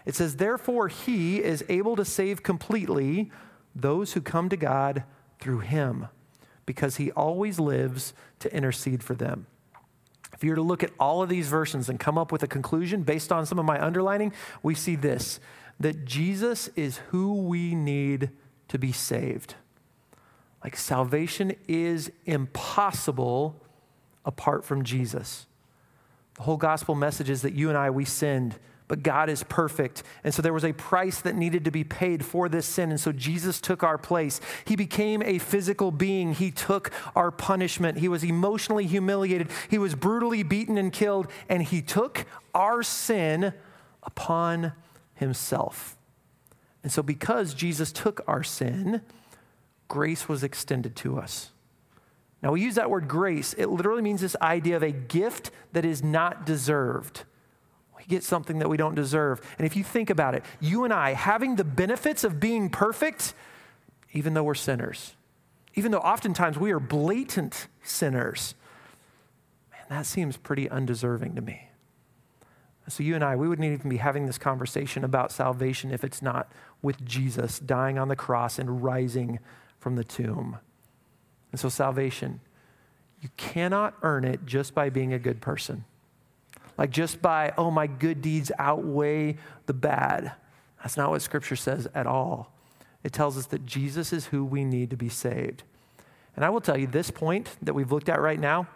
It 0.10 0.16
says, 0.16 0.38
Therefore, 0.38 0.88
he 0.88 1.38
is 1.38 1.64
able 1.70 1.96
to 1.96 2.04
save 2.04 2.42
completely 2.42 3.30
those 3.76 4.14
who 4.14 4.22
come 4.22 4.50
to 4.50 4.58
God 4.58 5.04
through 5.40 5.60
him, 5.60 6.08
because 6.66 6.96
he 6.96 7.12
always 7.12 7.60
lives 7.60 8.16
to 8.40 8.52
intercede 8.52 9.04
for 9.04 9.14
them. 9.14 9.46
If 10.34 10.44
you 10.44 10.50
were 10.50 10.56
to 10.56 10.64
look 10.64 10.82
at 10.82 10.90
all 11.00 11.22
of 11.22 11.30
these 11.30 11.48
versions 11.48 11.90
and 11.90 12.00
come 12.00 12.18
up 12.18 12.32
with 12.32 12.42
a 12.42 12.48
conclusion 12.48 13.04
based 13.04 13.32
on 13.32 13.46
some 13.46 13.60
of 13.60 13.66
my 13.66 13.80
underlining, 13.80 14.34
we 14.64 14.74
see 14.74 14.96
this 14.96 15.40
that 15.80 16.06
Jesus 16.06 16.72
is 16.76 16.98
who 17.10 17.44
we 17.44 17.76
need 17.76 18.32
to 18.68 18.80
be 18.80 18.92
saved. 18.92 19.54
Like 20.64 20.76
salvation 20.76 21.54
is 21.68 22.12
impossible 22.26 23.62
apart 24.26 24.66
from 24.66 24.84
Jesus. 24.84 25.46
The 26.34 26.42
whole 26.42 26.58
gospel 26.58 26.96
message 26.96 27.30
is 27.30 27.44
that 27.44 27.54
you 27.54 27.70
and 27.70 27.78
I, 27.78 27.92
we 27.92 28.06
sinned 28.06 28.56
but 28.90 29.04
God 29.04 29.30
is 29.30 29.44
perfect. 29.44 30.02
And 30.24 30.34
so 30.34 30.42
there 30.42 30.52
was 30.52 30.66
a 30.66 30.74
price 30.74 31.22
that 31.22 31.36
needed 31.36 31.64
to 31.66 31.72
be 31.72 31.84
paid 31.84 32.26
for 32.26 32.50
this 32.50 32.66
sin. 32.66 32.90
And 32.90 33.00
so 33.00 33.12
Jesus 33.12 33.62
took 33.62 33.84
our 33.84 34.00
place. 34.00 34.42
He 34.66 34.76
became 34.76 35.22
a 35.22 35.38
physical 35.38 35.92
being. 35.92 36.34
He 36.34 36.50
took 36.50 36.92
our 37.16 37.30
punishment. 37.30 38.00
He 38.00 38.08
was 38.08 38.24
emotionally 38.24 38.88
humiliated. 38.88 39.50
He 39.70 39.78
was 39.78 39.94
brutally 39.94 40.42
beaten 40.42 40.76
and 40.76 40.92
killed. 40.92 41.28
And 41.48 41.62
he 41.62 41.84
took 41.84 42.26
our 42.56 42.82
sin 42.82 43.54
upon 44.02 44.74
himself. 45.14 45.96
And 46.82 46.92
so, 46.92 47.04
because 47.04 47.54
Jesus 47.54 47.92
took 47.92 48.22
our 48.28 48.42
sin, 48.42 49.02
grace 49.88 50.28
was 50.28 50.44
extended 50.44 50.96
to 50.96 51.20
us. 51.20 51.52
Now, 52.42 52.54
we 52.54 52.62
use 52.62 52.76
that 52.76 52.90
word 52.90 53.08
grace. 53.08 53.54
It 53.54 53.68
literally 53.68 54.02
means 54.02 54.22
this 54.22 54.36
idea 54.42 54.78
of 54.78 54.84
a 54.84 54.92
gift 54.92 55.52
that 55.74 55.86
is 55.86 56.02
not 56.02 56.44
deserved. 56.44 57.26
We 58.00 58.06
get 58.06 58.24
something 58.24 58.60
that 58.60 58.70
we 58.70 58.78
don't 58.78 58.96
deserve. 58.96 59.42
And 59.58 59.68
if 59.68 59.76
you 59.76 59.84
think 59.84 60.10
about 60.10 60.34
it, 60.34 60.44
you 60.60 60.84
and 60.86 60.94
I 60.94 61.14
having 61.14 61.58
the 61.58 61.64
benefits 61.64 62.24
of 62.24 62.40
being 62.40 62.70
perfect, 62.70 63.34
even 64.14 64.34
though 64.34 64.44
we're 64.44 64.56
sinners, 64.56 65.16
even 65.76 65.92
though 65.92 66.00
oftentimes 66.00 66.58
we 66.58 66.72
are 66.72 66.80
blatant 66.80 67.68
sinners, 67.84 68.56
man, 69.72 69.82
that 69.90 70.06
seems 70.06 70.38
pretty 70.38 70.70
undeserving 70.70 71.36
to 71.36 71.42
me. 71.42 71.70
So, 72.90 73.04
you 73.04 73.14
and 73.14 73.24
I, 73.24 73.36
we 73.36 73.48
wouldn't 73.48 73.72
even 73.72 73.88
be 73.88 73.98
having 73.98 74.26
this 74.26 74.40
conversation 74.40 75.04
about 75.04 75.32
salvation 75.32 75.92
if 75.92 76.04
it's 76.04 76.24
not 76.24 76.52
with 76.82 77.06
Jesus 77.06 77.60
dying 77.60 78.00
on 78.00 78.08
the 78.08 78.16
cross 78.16 78.58
and 78.58 78.84
rising 78.84 79.38
from 79.78 79.96
the 79.96 80.04
tomb. 80.04 80.58
And 81.52 81.60
so, 81.60 81.70
salvation, 81.70 82.40
you 83.22 83.30
cannot 83.38 83.94
earn 84.02 84.24
it 84.24 84.46
just 84.46 84.74
by 84.74 84.90
being 84.90 85.14
a 85.14 85.20
good 85.20 85.40
person. 85.40 85.86
Like 86.80 86.92
just 86.92 87.22
by, 87.22 87.54
oh, 87.58 87.70
my 87.70 87.88
good 87.88 88.22
deeds 88.22 88.54
outweigh 88.58 89.36
the 89.66 89.74
bad. 89.74 90.32
That's 90.82 90.96
not 90.96 91.10
what 91.10 91.22
Scripture 91.22 91.58
says 91.58 91.90
at 91.94 92.08
all. 92.08 92.54
It 93.04 93.12
tells 93.12 93.38
us 93.38 93.48
that 93.48 93.66
Jesus 93.66 94.14
is 94.14 94.28
who 94.28 94.46
we 94.46 94.64
need 94.64 94.90
to 94.92 94.96
be 94.96 95.10
saved. 95.10 95.64
And 96.38 96.46
I 96.46 96.50
will 96.50 96.62
tell 96.62 96.78
you, 96.78 96.88
this 96.88 97.12
point 97.12 97.50
that 97.62 97.74
we've 97.74 97.92
looked 97.92 98.08
at 98.08 98.22
right 98.22 98.40
now, 98.40 98.70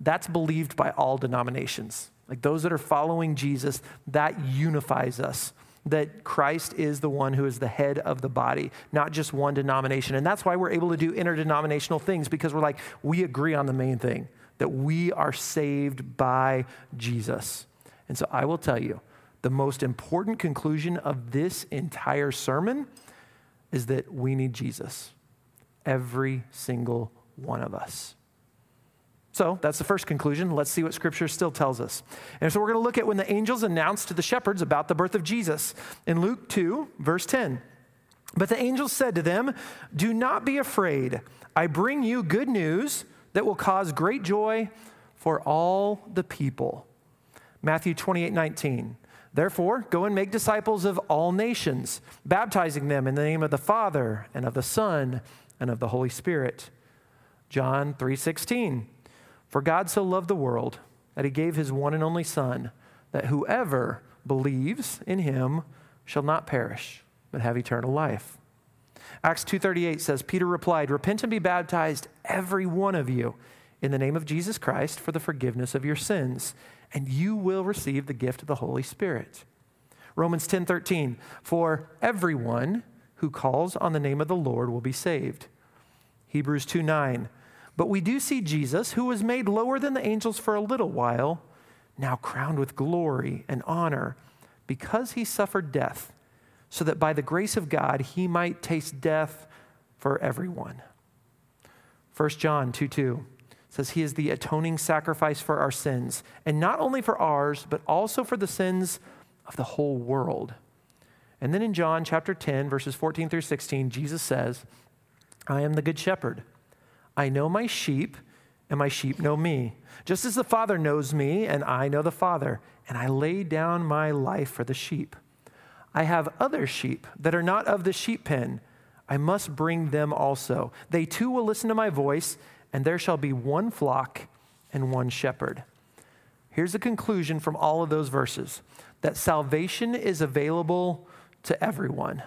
that's 0.00 0.26
believed 0.26 0.76
by 0.76 0.90
all 0.90 1.16
denominations. 1.16 2.10
Like 2.28 2.42
those 2.42 2.62
that 2.62 2.74
are 2.74 2.78
following 2.78 3.34
Jesus, 3.36 3.80
that 4.08 4.38
unifies 4.44 5.18
us 5.18 5.54
that 5.86 6.24
Christ 6.24 6.74
is 6.74 7.00
the 7.00 7.08
one 7.08 7.32
who 7.32 7.46
is 7.46 7.58
the 7.58 7.68
head 7.68 8.00
of 8.00 8.20
the 8.20 8.28
body, 8.28 8.70
not 8.92 9.12
just 9.12 9.32
one 9.32 9.54
denomination. 9.54 10.14
And 10.14 10.26
that's 10.26 10.44
why 10.44 10.56
we're 10.56 10.72
able 10.72 10.90
to 10.90 10.96
do 10.96 11.12
interdenominational 11.12 12.00
things 12.00 12.28
because 12.28 12.52
we're 12.52 12.60
like, 12.60 12.78
we 13.02 13.22
agree 13.22 13.54
on 13.54 13.64
the 13.64 13.72
main 13.72 13.98
thing 13.98 14.28
that 14.58 14.68
we 14.68 15.12
are 15.12 15.32
saved 15.32 16.16
by 16.16 16.64
Jesus. 16.96 17.66
And 18.08 18.16
so 18.16 18.26
I 18.30 18.44
will 18.44 18.58
tell 18.58 18.80
you, 18.80 19.00
the 19.42 19.50
most 19.50 19.82
important 19.82 20.38
conclusion 20.38 20.96
of 20.96 21.30
this 21.30 21.64
entire 21.64 22.32
sermon 22.32 22.86
is 23.70 23.86
that 23.86 24.12
we 24.12 24.34
need 24.34 24.52
Jesus. 24.52 25.12
Every 25.84 26.44
single 26.50 27.12
one 27.36 27.62
of 27.62 27.74
us. 27.74 28.14
So 29.32 29.58
that's 29.60 29.76
the 29.76 29.84
first 29.84 30.06
conclusion. 30.06 30.50
Let's 30.50 30.70
see 30.70 30.82
what 30.82 30.94
scripture 30.94 31.28
still 31.28 31.50
tells 31.50 31.78
us. 31.78 32.02
And 32.40 32.50
so 32.50 32.58
we're 32.58 32.68
going 32.68 32.78
to 32.78 32.84
look 32.84 32.96
at 32.96 33.06
when 33.06 33.18
the 33.18 33.30
angels 33.30 33.62
announced 33.62 34.08
to 34.08 34.14
the 34.14 34.22
shepherds 34.22 34.62
about 34.62 34.88
the 34.88 34.94
birth 34.94 35.14
of 35.14 35.22
Jesus. 35.22 35.74
In 36.06 36.22
Luke 36.22 36.48
2, 36.48 36.88
verse 36.98 37.26
10. 37.26 37.60
But 38.34 38.48
the 38.48 38.58
angels 38.58 38.92
said 38.92 39.14
to 39.14 39.22
them, 39.22 39.54
Do 39.94 40.14
not 40.14 40.46
be 40.46 40.56
afraid. 40.56 41.20
I 41.54 41.66
bring 41.66 42.02
you 42.02 42.22
good 42.22 42.48
news 42.48 43.04
that 43.36 43.44
will 43.44 43.54
cause 43.54 43.92
great 43.92 44.22
joy 44.22 44.70
for 45.14 45.42
all 45.42 46.00
the 46.10 46.24
people. 46.24 46.86
Matthew 47.60 47.92
28, 47.92 48.32
19. 48.32 48.96
Therefore, 49.34 49.84
go 49.90 50.06
and 50.06 50.14
make 50.14 50.30
disciples 50.30 50.86
of 50.86 50.96
all 51.10 51.32
nations, 51.32 52.00
baptizing 52.24 52.88
them 52.88 53.06
in 53.06 53.14
the 53.14 53.22
name 53.22 53.42
of 53.42 53.50
the 53.50 53.58
Father 53.58 54.26
and 54.32 54.46
of 54.46 54.54
the 54.54 54.62
Son 54.62 55.20
and 55.60 55.68
of 55.68 55.80
the 55.80 55.88
Holy 55.88 56.08
Spirit. 56.08 56.70
John 57.50 57.92
3:16 57.92 58.86
for 59.46 59.60
God 59.60 59.90
so 59.90 60.02
loved 60.02 60.28
the 60.28 60.34
world 60.34 60.78
that 61.14 61.26
he 61.26 61.30
gave 61.30 61.56
his 61.56 61.70
one 61.70 61.92
and 61.92 62.02
only 62.02 62.24
Son, 62.24 62.70
that 63.12 63.26
whoever 63.26 64.00
believes 64.26 65.00
in 65.06 65.18
him 65.18 65.60
shall 66.06 66.22
not 66.22 66.46
perish, 66.46 67.04
but 67.30 67.42
have 67.42 67.58
eternal 67.58 67.92
life. 67.92 68.38
Acts 69.22 69.44
2:38 69.44 70.00
says 70.00 70.22
Peter 70.22 70.46
replied, 70.46 70.90
"Repent 70.90 71.22
and 71.22 71.30
be 71.30 71.38
baptized 71.38 72.08
every 72.24 72.66
one 72.66 72.94
of 72.94 73.08
you 73.08 73.34
in 73.82 73.90
the 73.90 73.98
name 73.98 74.16
of 74.16 74.24
Jesus 74.24 74.58
Christ 74.58 74.98
for 74.98 75.12
the 75.12 75.20
forgiveness 75.20 75.74
of 75.74 75.84
your 75.84 75.96
sins, 75.96 76.54
and 76.92 77.08
you 77.08 77.36
will 77.36 77.64
receive 77.64 78.06
the 78.06 78.14
gift 78.14 78.42
of 78.42 78.48
the 78.48 78.56
Holy 78.56 78.82
Spirit." 78.82 79.44
Romans 80.14 80.46
10:13, 80.46 81.18
"For 81.42 81.90
everyone 82.00 82.82
who 83.16 83.30
calls 83.30 83.76
on 83.76 83.92
the 83.92 84.00
name 84.00 84.20
of 84.20 84.28
the 84.28 84.36
Lord 84.36 84.70
will 84.70 84.80
be 84.80 84.92
saved." 84.92 85.48
Hebrews 86.26 86.66
2:9, 86.66 87.28
but 87.76 87.88
we 87.88 88.00
do 88.00 88.18
see 88.20 88.40
Jesus, 88.40 88.92
who 88.92 89.04
was 89.04 89.22
made 89.22 89.48
lower 89.48 89.78
than 89.78 89.94
the 89.94 90.06
angels 90.06 90.38
for 90.38 90.54
a 90.54 90.60
little 90.60 90.90
while, 90.90 91.42
now 91.98 92.16
crowned 92.16 92.58
with 92.58 92.76
glory 92.76 93.44
and 93.48 93.62
honor 93.66 94.16
because 94.66 95.12
he 95.12 95.24
suffered 95.24 95.72
death, 95.72 96.12
so 96.70 96.84
that 96.84 96.98
by 96.98 97.12
the 97.12 97.22
grace 97.22 97.56
of 97.56 97.68
God 97.68 98.00
he 98.00 98.26
might 98.28 98.62
taste 98.62 99.00
death 99.00 99.46
for 99.96 100.20
everyone. 100.20 100.82
1 102.16 102.28
John 102.30 102.72
2 102.72 102.88
2 102.88 103.26
says, 103.68 103.90
He 103.90 104.02
is 104.02 104.14
the 104.14 104.30
atoning 104.30 104.78
sacrifice 104.78 105.40
for 105.40 105.58
our 105.58 105.70
sins, 105.70 106.22
and 106.44 106.58
not 106.58 106.80
only 106.80 107.02
for 107.02 107.18
ours, 107.18 107.66
but 107.68 107.82
also 107.86 108.24
for 108.24 108.36
the 108.36 108.46
sins 108.46 109.00
of 109.46 109.56
the 109.56 109.64
whole 109.64 109.96
world. 109.96 110.54
And 111.40 111.52
then 111.52 111.62
in 111.62 111.74
John 111.74 112.04
chapter 112.04 112.34
10, 112.34 112.68
verses 112.68 112.94
14 112.94 113.28
through 113.28 113.42
16, 113.42 113.90
Jesus 113.90 114.22
says, 114.22 114.64
I 115.46 115.60
am 115.60 115.74
the 115.74 115.82
good 115.82 115.98
shepherd. 115.98 116.42
I 117.16 117.28
know 117.28 117.48
my 117.48 117.66
sheep, 117.66 118.16
and 118.68 118.78
my 118.78 118.88
sheep 118.88 119.20
know 119.20 119.36
me. 119.36 119.76
Just 120.04 120.24
as 120.24 120.34
the 120.34 120.44
Father 120.44 120.78
knows 120.78 121.14
me, 121.14 121.46
and 121.46 121.62
I 121.64 121.88
know 121.88 122.02
the 122.02 122.10
Father, 122.10 122.60
and 122.88 122.96
I 122.96 123.06
lay 123.08 123.44
down 123.44 123.84
my 123.84 124.10
life 124.10 124.50
for 124.50 124.64
the 124.64 124.74
sheep. 124.74 125.14
I 125.96 126.02
have 126.02 126.28
other 126.38 126.66
sheep 126.66 127.06
that 127.18 127.34
are 127.34 127.42
not 127.42 127.66
of 127.66 127.84
the 127.84 127.92
sheep 127.92 128.24
pen. 128.24 128.60
I 129.08 129.16
must 129.16 129.56
bring 129.56 129.88
them 129.88 130.12
also. 130.12 130.70
They 130.90 131.06
too 131.06 131.30
will 131.30 131.44
listen 131.44 131.68
to 131.68 131.74
my 131.74 131.88
voice, 131.88 132.36
and 132.70 132.84
there 132.84 132.98
shall 132.98 133.16
be 133.16 133.32
one 133.32 133.70
flock 133.70 134.28
and 134.74 134.92
one 134.92 135.08
shepherd. 135.08 135.64
Here's 136.50 136.72
the 136.72 136.78
conclusion 136.78 137.40
from 137.40 137.56
all 137.56 137.82
of 137.82 137.88
those 137.88 138.10
verses 138.10 138.60
that 139.00 139.16
salvation 139.16 139.94
is 139.94 140.20
available 140.20 141.08
to 141.44 141.64
everyone. 141.64 142.22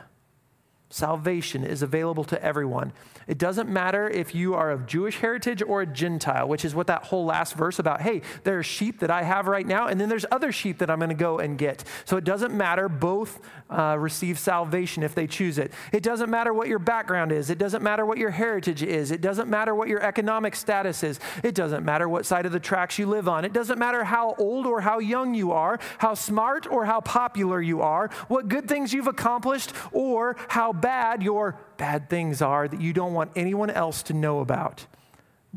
Salvation 0.89 1.63
is 1.63 1.83
available 1.83 2.23
to 2.23 2.43
everyone. 2.43 2.91
It 3.29 3.37
doesn't 3.37 3.69
matter 3.69 4.09
if 4.09 4.33
you 4.33 4.55
are 4.55 4.71
of 4.71 4.87
Jewish 4.87 5.19
heritage 5.19 5.61
or 5.61 5.83
a 5.83 5.85
Gentile, 5.85 6.47
which 6.47 6.65
is 6.65 6.73
what 6.73 6.87
that 6.87 7.03
whole 7.03 7.25
last 7.25 7.53
verse 7.53 7.77
about, 7.77 8.01
hey, 8.01 8.23
there 8.43 8.57
are 8.57 8.63
sheep 8.63 8.99
that 9.01 9.11
I 9.11 9.21
have 9.21 9.45
right 9.45 9.67
now, 9.67 9.85
and 9.85 10.01
then 10.01 10.09
there's 10.09 10.25
other 10.31 10.51
sheep 10.51 10.79
that 10.79 10.89
I'm 10.89 10.97
going 10.97 11.09
to 11.09 11.15
go 11.15 11.37
and 11.37 11.55
get. 11.55 11.83
So 12.05 12.17
it 12.17 12.23
doesn't 12.23 12.55
matter. 12.55 12.89
Both 12.89 13.39
uh, 13.69 13.97
receive 13.99 14.39
salvation 14.39 15.03
if 15.03 15.13
they 15.13 15.27
choose 15.27 15.59
it. 15.59 15.71
It 15.93 16.01
doesn't 16.01 16.31
matter 16.31 16.55
what 16.55 16.69
your 16.69 16.79
background 16.79 17.31
is. 17.31 17.51
It 17.51 17.59
doesn't 17.59 17.83
matter 17.83 18.03
what 18.03 18.17
your 18.17 18.31
heritage 18.31 18.81
is. 18.81 19.11
It 19.11 19.21
doesn't 19.21 19.47
matter 19.47 19.75
what 19.75 19.89
your 19.89 20.01
economic 20.01 20.55
status 20.55 21.03
is. 21.03 21.19
It 21.43 21.53
doesn't 21.53 21.85
matter 21.85 22.09
what 22.09 22.25
side 22.25 22.47
of 22.47 22.51
the 22.51 22.59
tracks 22.59 22.97
you 22.97 23.05
live 23.05 23.27
on. 23.27 23.45
It 23.45 23.53
doesn't 23.53 23.77
matter 23.77 24.03
how 24.03 24.33
old 24.39 24.65
or 24.65 24.81
how 24.81 24.97
young 24.97 25.35
you 25.35 25.51
are, 25.51 25.79
how 25.99 26.15
smart 26.15 26.65
or 26.65 26.85
how 26.85 27.01
popular 27.01 27.61
you 27.61 27.83
are, 27.83 28.09
what 28.27 28.47
good 28.47 28.67
things 28.67 28.91
you've 28.91 29.05
accomplished, 29.05 29.71
or 29.91 30.35
how 30.47 30.73
bad 30.73 31.21
your 31.21 31.59
bad 31.79 32.09
things 32.09 32.43
are 32.43 32.67
that 32.67 32.79
you 32.79 32.93
don't 32.93 33.15
want 33.15 33.31
anyone 33.35 33.71
else 33.71 34.03
to 34.03 34.13
know 34.13 34.41
about. 34.41 34.85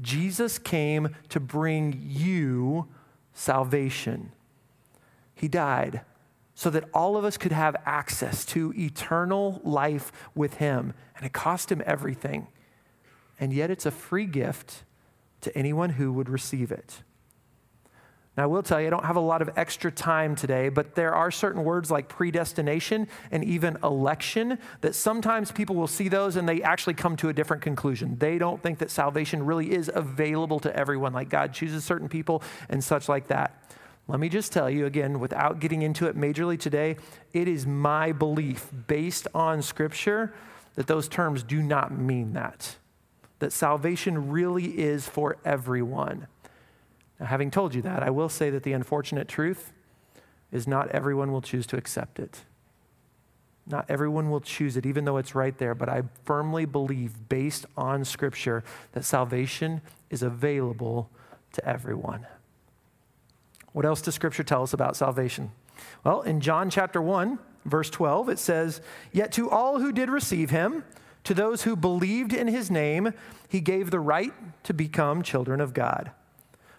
Jesus 0.00 0.58
came 0.58 1.14
to 1.28 1.38
bring 1.38 2.02
you 2.02 2.88
salvation. 3.34 4.32
He 5.34 5.48
died 5.48 6.00
so 6.54 6.70
that 6.70 6.84
all 6.94 7.16
of 7.16 7.24
us 7.24 7.36
could 7.36 7.52
have 7.52 7.76
access 7.84 8.44
to 8.46 8.72
eternal 8.76 9.60
life 9.64 10.12
with 10.34 10.54
Him. 10.54 10.94
And 11.16 11.26
it 11.26 11.32
cost 11.32 11.70
Him 11.70 11.82
everything. 11.84 12.46
And 13.40 13.52
yet 13.52 13.70
it's 13.70 13.84
a 13.84 13.90
free 13.90 14.26
gift 14.26 14.84
to 15.40 15.56
anyone 15.58 15.90
who 15.90 16.12
would 16.12 16.28
receive 16.28 16.70
it. 16.70 17.02
Now, 18.36 18.44
I 18.44 18.46
will 18.46 18.62
tell 18.62 18.80
you, 18.80 18.86
I 18.86 18.90
don't 18.90 19.04
have 19.04 19.16
a 19.16 19.20
lot 19.20 19.42
of 19.42 19.50
extra 19.56 19.90
time 19.90 20.34
today, 20.34 20.70
but 20.70 20.94
there 20.94 21.14
are 21.14 21.30
certain 21.30 21.64
words 21.64 21.90
like 21.90 22.08
predestination 22.08 23.08
and 23.30 23.44
even 23.44 23.76
election 23.84 24.58
that 24.80 24.94
sometimes 24.94 25.52
people 25.52 25.76
will 25.76 25.86
see 25.86 26.08
those 26.08 26.36
and 26.36 26.48
they 26.48 26.62
actually 26.62 26.94
come 26.94 27.14
to 27.16 27.28
a 27.28 27.34
different 27.34 27.62
conclusion. 27.62 28.16
They 28.18 28.38
don't 28.38 28.62
think 28.62 28.78
that 28.78 28.90
salvation 28.90 29.44
really 29.44 29.70
is 29.72 29.90
available 29.94 30.60
to 30.60 30.74
everyone, 30.74 31.12
like 31.12 31.28
God 31.28 31.52
chooses 31.52 31.84
certain 31.84 32.08
people 32.08 32.42
and 32.70 32.82
such 32.82 33.06
like 33.06 33.28
that. 33.28 33.70
Let 34.08 34.18
me 34.18 34.30
just 34.30 34.50
tell 34.50 34.70
you 34.70 34.86
again, 34.86 35.20
without 35.20 35.60
getting 35.60 35.82
into 35.82 36.06
it 36.06 36.16
majorly 36.16 36.58
today, 36.58 36.96
it 37.34 37.48
is 37.48 37.66
my 37.66 38.12
belief 38.12 38.68
based 38.86 39.28
on 39.34 39.60
Scripture 39.60 40.32
that 40.74 40.86
those 40.86 41.06
terms 41.06 41.42
do 41.42 41.62
not 41.62 41.96
mean 41.96 42.32
that. 42.32 42.76
That 43.40 43.52
salvation 43.52 44.30
really 44.30 44.78
is 44.78 45.06
for 45.06 45.36
everyone. 45.44 46.28
Now, 47.22 47.28
having 47.28 47.52
told 47.52 47.72
you 47.72 47.82
that, 47.82 48.02
I 48.02 48.10
will 48.10 48.28
say 48.28 48.50
that 48.50 48.64
the 48.64 48.72
unfortunate 48.72 49.28
truth 49.28 49.72
is 50.50 50.66
not 50.66 50.88
everyone 50.88 51.30
will 51.30 51.40
choose 51.40 51.68
to 51.68 51.76
accept 51.76 52.18
it. 52.18 52.40
Not 53.64 53.86
everyone 53.88 54.28
will 54.28 54.40
choose 54.40 54.76
it, 54.76 54.84
even 54.86 55.04
though 55.04 55.18
it's 55.18 55.32
right 55.32 55.56
there. 55.56 55.76
But 55.76 55.88
I 55.88 56.02
firmly 56.24 56.64
believe, 56.64 57.28
based 57.28 57.64
on 57.76 58.04
Scripture, 58.04 58.64
that 58.90 59.04
salvation 59.04 59.82
is 60.10 60.24
available 60.24 61.10
to 61.52 61.64
everyone. 61.64 62.26
What 63.70 63.84
else 63.84 64.02
does 64.02 64.16
Scripture 64.16 64.42
tell 64.42 64.64
us 64.64 64.72
about 64.72 64.96
salvation? 64.96 65.52
Well, 66.02 66.22
in 66.22 66.40
John 66.40 66.70
chapter 66.70 67.00
1, 67.00 67.38
verse 67.64 67.88
12, 67.88 68.30
it 68.30 68.40
says, 68.40 68.80
Yet 69.12 69.30
to 69.34 69.48
all 69.48 69.78
who 69.78 69.92
did 69.92 70.10
receive 70.10 70.50
him, 70.50 70.82
To 71.22 71.34
those 71.34 71.62
who 71.62 71.76
believed 71.76 72.34
in 72.34 72.48
his 72.48 72.68
name, 72.68 73.14
he 73.48 73.60
gave 73.60 73.92
the 73.92 74.00
right 74.00 74.32
to 74.64 74.74
become 74.74 75.22
children 75.22 75.60
of 75.60 75.72
God. 75.72 76.10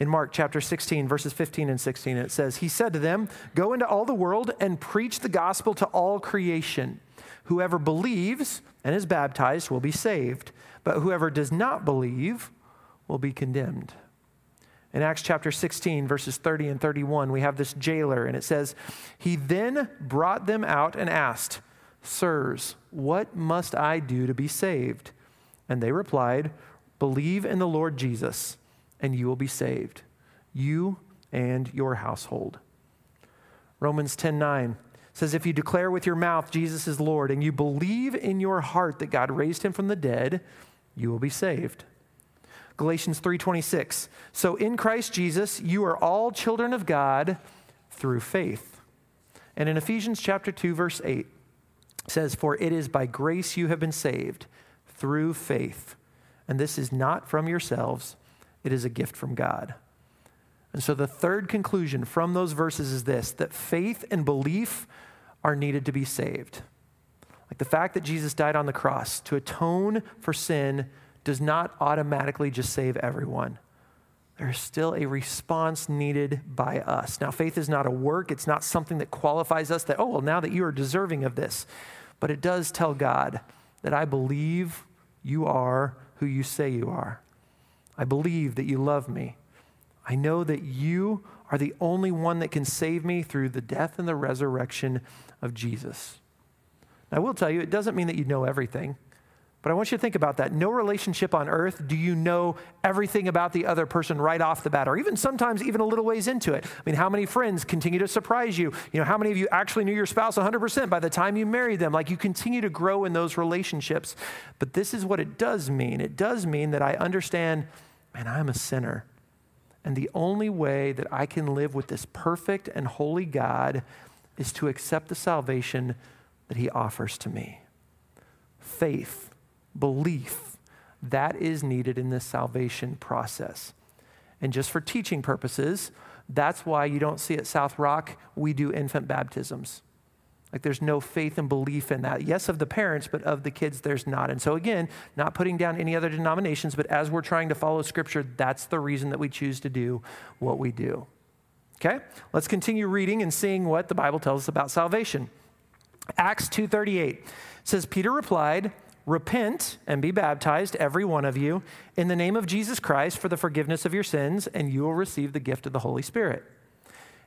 In 0.00 0.08
Mark 0.08 0.32
chapter 0.32 0.60
16, 0.60 1.06
verses 1.06 1.32
15 1.32 1.70
and 1.70 1.80
16, 1.80 2.16
it 2.16 2.30
says, 2.32 2.56
He 2.56 2.68
said 2.68 2.92
to 2.92 2.98
them, 2.98 3.28
Go 3.54 3.72
into 3.72 3.86
all 3.86 4.04
the 4.04 4.14
world 4.14 4.50
and 4.58 4.80
preach 4.80 5.20
the 5.20 5.28
gospel 5.28 5.72
to 5.74 5.86
all 5.86 6.18
creation. 6.18 7.00
Whoever 7.44 7.78
believes 7.78 8.60
and 8.82 8.94
is 8.94 9.06
baptized 9.06 9.70
will 9.70 9.80
be 9.80 9.92
saved, 9.92 10.50
but 10.82 11.00
whoever 11.00 11.30
does 11.30 11.52
not 11.52 11.84
believe 11.84 12.50
will 13.06 13.18
be 13.18 13.32
condemned. 13.32 13.94
In 14.92 15.02
Acts 15.02 15.22
chapter 15.22 15.50
16, 15.50 16.06
verses 16.06 16.36
30 16.36 16.68
and 16.68 16.80
31, 16.80 17.30
we 17.30 17.40
have 17.40 17.56
this 17.56 17.74
jailer, 17.74 18.26
and 18.26 18.36
it 18.36 18.44
says, 18.44 18.74
He 19.18 19.36
then 19.36 19.88
brought 20.00 20.46
them 20.46 20.64
out 20.64 20.96
and 20.96 21.10
asked, 21.10 21.60
Sirs, 22.02 22.76
what 22.90 23.34
must 23.34 23.74
I 23.74 23.98
do 23.98 24.26
to 24.26 24.34
be 24.34 24.48
saved? 24.48 25.12
And 25.68 25.82
they 25.82 25.92
replied, 25.92 26.52
Believe 26.98 27.44
in 27.44 27.58
the 27.58 27.66
Lord 27.66 27.96
Jesus, 27.96 28.56
and 29.04 29.14
you 29.14 29.26
will 29.26 29.36
be 29.36 29.46
saved, 29.46 30.00
you 30.54 30.96
and 31.30 31.72
your 31.74 31.96
household. 31.96 32.58
Romans 33.78 34.16
10 34.16 34.38
9 34.38 34.78
says, 35.12 35.34
If 35.34 35.44
you 35.44 35.52
declare 35.52 35.90
with 35.90 36.06
your 36.06 36.16
mouth 36.16 36.50
Jesus 36.50 36.88
is 36.88 36.98
Lord, 36.98 37.30
and 37.30 37.44
you 37.44 37.52
believe 37.52 38.14
in 38.14 38.40
your 38.40 38.62
heart 38.62 38.98
that 39.00 39.10
God 39.10 39.30
raised 39.30 39.62
him 39.62 39.74
from 39.74 39.88
the 39.88 39.94
dead, 39.94 40.40
you 40.96 41.10
will 41.10 41.18
be 41.18 41.28
saved. 41.28 41.84
Galatians 42.78 43.20
3:26 43.20 44.08
So 44.32 44.56
in 44.56 44.76
Christ 44.78 45.12
Jesus 45.12 45.60
you 45.60 45.84
are 45.84 46.02
all 46.02 46.30
children 46.30 46.72
of 46.72 46.86
God 46.86 47.36
through 47.90 48.20
faith. 48.20 48.80
And 49.54 49.68
in 49.68 49.76
Ephesians 49.76 50.18
chapter 50.18 50.50
2 50.50 50.74
verse 50.74 51.02
8 51.04 51.26
says, 52.08 52.34
For 52.34 52.56
it 52.56 52.72
is 52.72 52.88
by 52.88 53.04
grace 53.04 53.58
you 53.58 53.68
have 53.68 53.78
been 53.78 53.92
saved 53.92 54.46
through 54.88 55.34
faith. 55.34 55.94
And 56.48 56.58
this 56.58 56.78
is 56.78 56.90
not 56.90 57.28
from 57.28 57.48
yourselves, 57.48 58.16
it 58.64 58.72
is 58.72 58.84
a 58.84 58.88
gift 58.88 59.14
from 59.14 59.34
God. 59.34 59.74
And 60.72 60.82
so 60.82 60.92
the 60.92 61.06
third 61.06 61.48
conclusion 61.48 62.04
from 62.04 62.34
those 62.34 62.52
verses 62.52 62.90
is 62.90 63.04
this 63.04 63.30
that 63.32 63.52
faith 63.52 64.04
and 64.10 64.24
belief 64.24 64.88
are 65.44 65.54
needed 65.54 65.86
to 65.86 65.92
be 65.92 66.04
saved. 66.04 66.62
Like 67.50 67.58
the 67.58 67.64
fact 67.64 67.94
that 67.94 68.02
Jesus 68.02 68.34
died 68.34 68.56
on 68.56 68.66
the 68.66 68.72
cross 68.72 69.20
to 69.20 69.36
atone 69.36 70.02
for 70.18 70.32
sin 70.32 70.86
does 71.22 71.40
not 71.40 71.74
automatically 71.80 72.50
just 72.50 72.72
save 72.72 72.96
everyone. 72.96 73.58
There's 74.38 74.58
still 74.58 74.94
a 74.94 75.06
response 75.06 75.88
needed 75.88 76.40
by 76.46 76.80
us. 76.80 77.20
Now, 77.20 77.30
faith 77.30 77.56
is 77.56 77.68
not 77.68 77.86
a 77.86 77.90
work, 77.90 78.32
it's 78.32 78.48
not 78.48 78.64
something 78.64 78.98
that 78.98 79.10
qualifies 79.10 79.70
us 79.70 79.84
that, 79.84 80.00
oh, 80.00 80.06
well, 80.06 80.20
now 80.22 80.40
that 80.40 80.50
you 80.50 80.64
are 80.64 80.72
deserving 80.72 81.22
of 81.22 81.36
this. 81.36 81.66
But 82.18 82.30
it 82.30 82.40
does 82.40 82.72
tell 82.72 82.94
God 82.94 83.40
that 83.82 83.94
I 83.94 84.04
believe 84.04 84.84
you 85.22 85.46
are 85.46 85.96
who 86.16 86.26
you 86.26 86.42
say 86.42 86.68
you 86.68 86.88
are. 86.88 87.20
I 87.96 88.04
believe 88.04 88.54
that 88.56 88.64
you 88.64 88.78
love 88.78 89.08
me. 89.08 89.36
I 90.06 90.14
know 90.14 90.44
that 90.44 90.62
you 90.62 91.24
are 91.50 91.58
the 91.58 91.74
only 91.80 92.10
one 92.10 92.38
that 92.40 92.50
can 92.50 92.64
save 92.64 93.04
me 93.04 93.22
through 93.22 93.50
the 93.50 93.60
death 93.60 93.98
and 93.98 94.08
the 94.08 94.16
resurrection 94.16 95.00
of 95.40 95.54
Jesus. 95.54 96.18
I 97.12 97.20
will 97.20 97.34
tell 97.34 97.50
you, 97.50 97.60
it 97.60 97.70
doesn't 97.70 97.94
mean 97.94 98.08
that 98.08 98.16
you 98.16 98.24
know 98.24 98.44
everything. 98.44 98.96
But 99.64 99.70
I 99.70 99.74
want 99.76 99.90
you 99.90 99.96
to 99.96 100.00
think 100.00 100.14
about 100.14 100.36
that. 100.36 100.52
No 100.52 100.68
relationship 100.68 101.34
on 101.34 101.48
earth 101.48 101.88
do 101.88 101.96
you 101.96 102.14
know 102.14 102.56
everything 102.84 103.28
about 103.28 103.54
the 103.54 103.64
other 103.64 103.86
person 103.86 104.20
right 104.20 104.42
off 104.42 104.62
the 104.62 104.68
bat, 104.68 104.86
or 104.88 104.98
even 104.98 105.16
sometimes 105.16 105.62
even 105.62 105.80
a 105.80 105.86
little 105.86 106.04
ways 106.04 106.28
into 106.28 106.52
it. 106.52 106.66
I 106.66 106.82
mean, 106.84 106.96
how 106.96 107.08
many 107.08 107.24
friends 107.24 107.64
continue 107.64 107.98
to 108.00 108.06
surprise 108.06 108.58
you? 108.58 108.74
You 108.92 109.00
know, 109.00 109.06
how 109.06 109.16
many 109.16 109.30
of 109.30 109.38
you 109.38 109.48
actually 109.50 109.86
knew 109.86 109.94
your 109.94 110.04
spouse 110.04 110.36
100% 110.36 110.90
by 110.90 111.00
the 111.00 111.08
time 111.08 111.38
you 111.38 111.46
married 111.46 111.78
them? 111.78 111.92
Like 111.92 112.10
you 112.10 112.18
continue 112.18 112.60
to 112.60 112.68
grow 112.68 113.06
in 113.06 113.14
those 113.14 113.38
relationships. 113.38 114.16
But 114.58 114.74
this 114.74 114.92
is 114.92 115.06
what 115.06 115.18
it 115.18 115.38
does 115.38 115.70
mean 115.70 116.02
it 116.02 116.14
does 116.14 116.44
mean 116.44 116.70
that 116.72 116.82
I 116.82 116.96
understand, 116.96 117.66
man, 118.12 118.28
I'm 118.28 118.50
a 118.50 118.54
sinner. 118.54 119.06
And 119.82 119.96
the 119.96 120.10
only 120.12 120.50
way 120.50 120.92
that 120.92 121.06
I 121.10 121.24
can 121.24 121.46
live 121.46 121.74
with 121.74 121.86
this 121.86 122.06
perfect 122.12 122.68
and 122.68 122.86
holy 122.86 123.24
God 123.24 123.82
is 124.36 124.52
to 124.52 124.68
accept 124.68 125.08
the 125.08 125.14
salvation 125.14 125.94
that 126.48 126.58
he 126.58 126.68
offers 126.68 127.16
to 127.16 127.30
me. 127.30 127.60
Faith 128.58 129.30
belief 129.78 130.56
that 131.02 131.36
is 131.36 131.62
needed 131.62 131.98
in 131.98 132.10
this 132.10 132.24
salvation 132.24 132.96
process. 132.96 133.74
And 134.40 134.52
just 134.52 134.70
for 134.70 134.80
teaching 134.80 135.22
purposes, 135.22 135.90
that's 136.28 136.64
why 136.64 136.86
you 136.86 136.98
don't 136.98 137.20
see 137.20 137.34
at 137.34 137.46
South 137.46 137.78
Rock, 137.78 138.18
we 138.34 138.52
do 138.52 138.72
infant 138.72 139.06
baptisms. 139.06 139.82
Like 140.52 140.62
there's 140.62 140.80
no 140.80 141.00
faith 141.00 141.36
and 141.36 141.48
belief 141.48 141.90
in 141.90 142.02
that. 142.02 142.22
Yes, 142.22 142.48
of 142.48 142.58
the 142.58 142.66
parents, 142.66 143.08
but 143.10 143.22
of 143.24 143.42
the 143.42 143.50
kids, 143.50 143.80
there's 143.80 144.06
not. 144.06 144.30
And 144.30 144.40
so, 144.40 144.54
again, 144.54 144.88
not 145.16 145.34
putting 145.34 145.56
down 145.56 145.80
any 145.80 145.96
other 145.96 146.08
denominations, 146.08 146.76
but 146.76 146.86
as 146.86 147.10
we're 147.10 147.22
trying 147.22 147.48
to 147.48 147.56
follow 147.56 147.82
Scripture, 147.82 148.24
that's 148.36 148.66
the 148.66 148.78
reason 148.78 149.10
that 149.10 149.18
we 149.18 149.28
choose 149.28 149.58
to 149.60 149.68
do 149.68 150.00
what 150.38 150.58
we 150.58 150.70
do. 150.70 151.06
Okay? 151.84 151.98
Let's 152.32 152.46
continue 152.46 152.86
reading 152.86 153.20
and 153.20 153.34
seeing 153.34 153.64
what 153.64 153.88
the 153.88 153.96
Bible 153.96 154.20
tells 154.20 154.44
us 154.44 154.48
about 154.48 154.70
salvation. 154.70 155.28
Acts 156.16 156.48
2:38 156.48 157.18
says 157.64 157.84
Peter 157.84 158.12
replied, 158.12 158.70
Repent 159.06 159.76
and 159.86 160.00
be 160.00 160.10
baptized, 160.10 160.76
every 160.76 161.04
one 161.04 161.24
of 161.24 161.36
you, 161.36 161.62
in 161.96 162.08
the 162.08 162.16
name 162.16 162.36
of 162.36 162.46
Jesus 162.46 162.80
Christ 162.80 163.18
for 163.18 163.28
the 163.28 163.36
forgiveness 163.36 163.84
of 163.84 163.92
your 163.92 164.02
sins, 164.02 164.46
and 164.46 164.72
you 164.72 164.82
will 164.82 164.94
receive 164.94 165.32
the 165.32 165.40
gift 165.40 165.66
of 165.66 165.72
the 165.72 165.80
Holy 165.80 166.02
Spirit. 166.02 166.42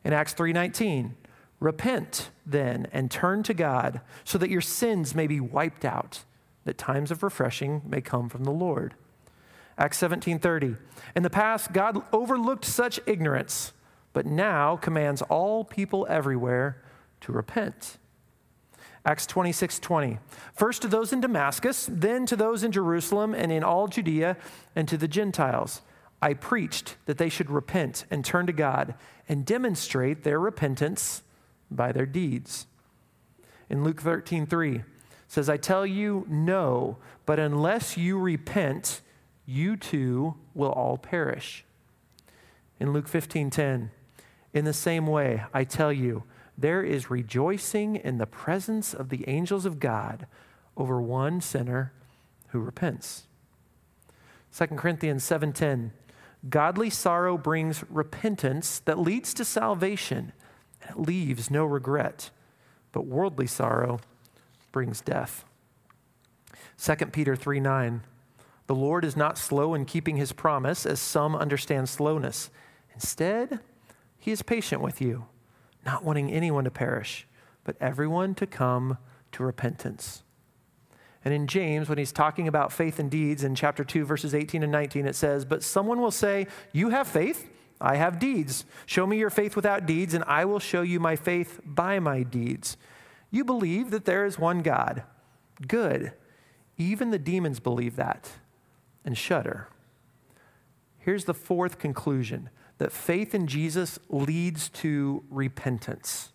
In 0.04 0.12
Acts 0.12 0.34
3:19, 0.34 1.16
repent 1.60 2.32
then 2.46 2.88
and 2.92 3.12
turn 3.12 3.44
to 3.44 3.54
God, 3.54 4.02
so 4.24 4.38
that 4.38 4.50
your 4.50 4.62
sins 4.62 5.14
may 5.14 5.28
be 5.28 5.40
wiped 5.40 5.86
out, 5.86 6.24
that 6.66 6.78
times 6.78 7.12
of 7.12 7.22
refreshing 7.22 7.84
may 7.86 8.02
come 8.02 8.28
from 8.28 8.44
the 8.44 8.52
Lord. 8.52 8.96
Acts 9.78 9.98
17:30. 10.00 10.78
In 11.16 11.22
the 11.22 11.30
past, 11.30 11.74
God 11.74 12.02
overlooked 12.12 12.66
such 12.66 13.00
ignorance, 13.06 13.74
but 14.14 14.26
now 14.26 14.78
commands 14.78 15.22
all 15.24 15.64
people 15.64 16.08
everywhere 16.10 16.82
to 17.22 17.32
repent. 17.32 17.98
Acts 19.08 19.26
26, 19.26 19.80
20. 19.80 20.20
First 20.54 20.82
to 20.82 20.90
those 20.90 21.14
in 21.14 21.22
Damascus, 21.22 21.88
then 21.90 22.26
to 22.26 22.36
those 22.36 22.62
in 22.62 22.74
Jerusalem 22.74 23.34
and 23.34 23.54
in 23.54 23.64
all 23.64 23.88
Judea, 23.88 24.36
and 24.76 24.86
to 24.90 24.98
the 24.98 25.08
Gentiles. 25.08 25.82
I 26.22 26.34
preached 26.34 26.98
that 27.06 27.18
they 27.18 27.30
should 27.30 27.50
repent 27.50 28.04
and 28.12 28.26
turn 28.26 28.48
to 28.48 28.54
God 28.54 28.96
and 29.30 29.46
demonstrate 29.46 30.24
their 30.24 30.42
repentance 30.42 31.24
by 31.72 31.94
their 31.94 32.06
deeds. 32.06 32.68
In 33.70 33.86
Luke 33.86 34.02
13, 34.02 34.46
3, 34.46 34.84
says, 35.30 35.48
I 35.48 35.56
tell 35.56 35.86
you, 35.86 36.26
no, 36.28 36.98
but 37.26 37.40
unless 37.40 37.96
you 37.96 38.20
repent, 38.20 39.00
you 39.46 39.78
too 39.78 40.36
will 40.54 40.72
all 40.72 40.98
perish. 40.98 41.64
In 42.78 42.92
Luke 42.92 43.08
15, 43.08 43.52
10, 43.52 43.92
in 44.54 44.66
the 44.66 44.74
same 44.74 45.08
way, 45.08 45.44
I 45.54 45.64
tell 45.64 45.94
you, 45.94 46.24
there 46.58 46.82
is 46.82 47.12
rejoicing 47.12 47.96
in 47.96 48.18
the 48.18 48.26
presence 48.26 48.94
of 48.94 49.10
the 49.10 49.28
angels 49.28 49.66
of 49.66 49.80
God 49.80 50.26
over 50.76 51.02
one 51.02 51.40
sinner 51.40 51.94
who 52.50 52.60
repents. 52.60 53.28
2 54.52 54.78
Corinthians 54.78 55.24
7:10 55.24 55.92
Godly 56.50 56.90
sorrow 56.90 57.38
brings 57.38 57.84
repentance 57.90 58.80
that 58.80 58.98
leads 59.00 59.34
to 59.34 59.46
salvation 59.46 60.32
and 60.82 60.92
it 60.92 61.00
leaves 61.00 61.52
no 61.52 61.66
regret 61.66 62.30
but 62.92 63.06
worldly 63.06 63.48
sorrow 63.48 64.00
brings 64.72 65.02
death. 65.02 65.46
2 66.78 66.96
Peter 67.08 67.36
3 67.36 67.60
9. 67.60 68.02
The 68.68 68.76
Lord 68.76 69.06
is 69.06 69.16
not 69.16 69.38
slow 69.38 69.74
in 69.74 69.86
keeping 69.86 70.18
his 70.18 70.34
promise, 70.34 70.86
as 70.86 71.00
some 71.00 71.36
understand 71.36 71.88
slowness. 71.88 72.50
Instead, 72.94 73.60
he 74.18 74.32
is 74.32 74.42
patient 74.42 74.82
with 74.82 75.00
you 75.00 75.26
not 75.86 76.04
wanting 76.04 76.32
anyone 76.32 76.64
to 76.66 76.72
perish, 76.72 77.28
but 77.64 77.76
everyone 77.80 78.36
to 78.36 78.46
come 78.46 78.98
to 79.34 79.44
repentance. 79.44 80.24
And 81.26 81.34
in 81.34 81.48
James, 81.48 81.90
when 81.90 81.98
he's 81.98 82.12
talking 82.12 82.48
about 82.48 82.72
faith 82.72 83.00
and 83.00 83.12
deeds 83.12 83.44
in 83.44 83.56
chapter 83.56 83.84
2, 83.84 84.06
verses 84.06 84.34
18 84.34 84.64
and 84.64 84.72
19, 84.72 85.06
it 85.06 85.16
says, 85.16 85.44
But 85.44 85.64
someone 85.64 86.00
will 86.00 86.12
say, 86.12 86.48
You 86.72 86.90
have 86.90 87.08
faith, 87.08 87.50
I 87.82 87.98
have 87.98 88.20
deeds. 88.20 88.66
Show 88.86 89.06
me 89.06 89.18
your 89.18 89.30
faith 89.30 89.56
without 89.56 89.86
deeds, 89.86 90.14
and 90.14 90.24
I 90.26 90.46
will 90.46 90.60
show 90.60 90.82
you 90.82 91.00
my 91.00 91.16
faith 91.16 91.60
by 91.66 92.00
my 92.00 92.24
deeds. 92.24 92.78
You 93.30 93.44
believe 93.44 93.92
that 93.92 94.06
there 94.06 94.26
is 94.26 94.40
one 94.40 94.62
God. 94.62 95.04
Good. 95.68 96.14
Even 96.78 97.10
the 97.10 97.20
demons 97.20 97.60
believe 97.60 97.96
that, 97.96 98.30
and 99.04 99.18
shudder. 99.18 99.68
Here's 100.98 101.26
the 101.26 101.34
fourth 101.34 101.80
conclusion 101.80 102.50
that 102.78 102.92
faith 102.92 103.34
in 103.34 103.48
Jesus 103.48 104.00
leads 104.10 104.70
to 104.70 105.24
repentance. 105.30 106.32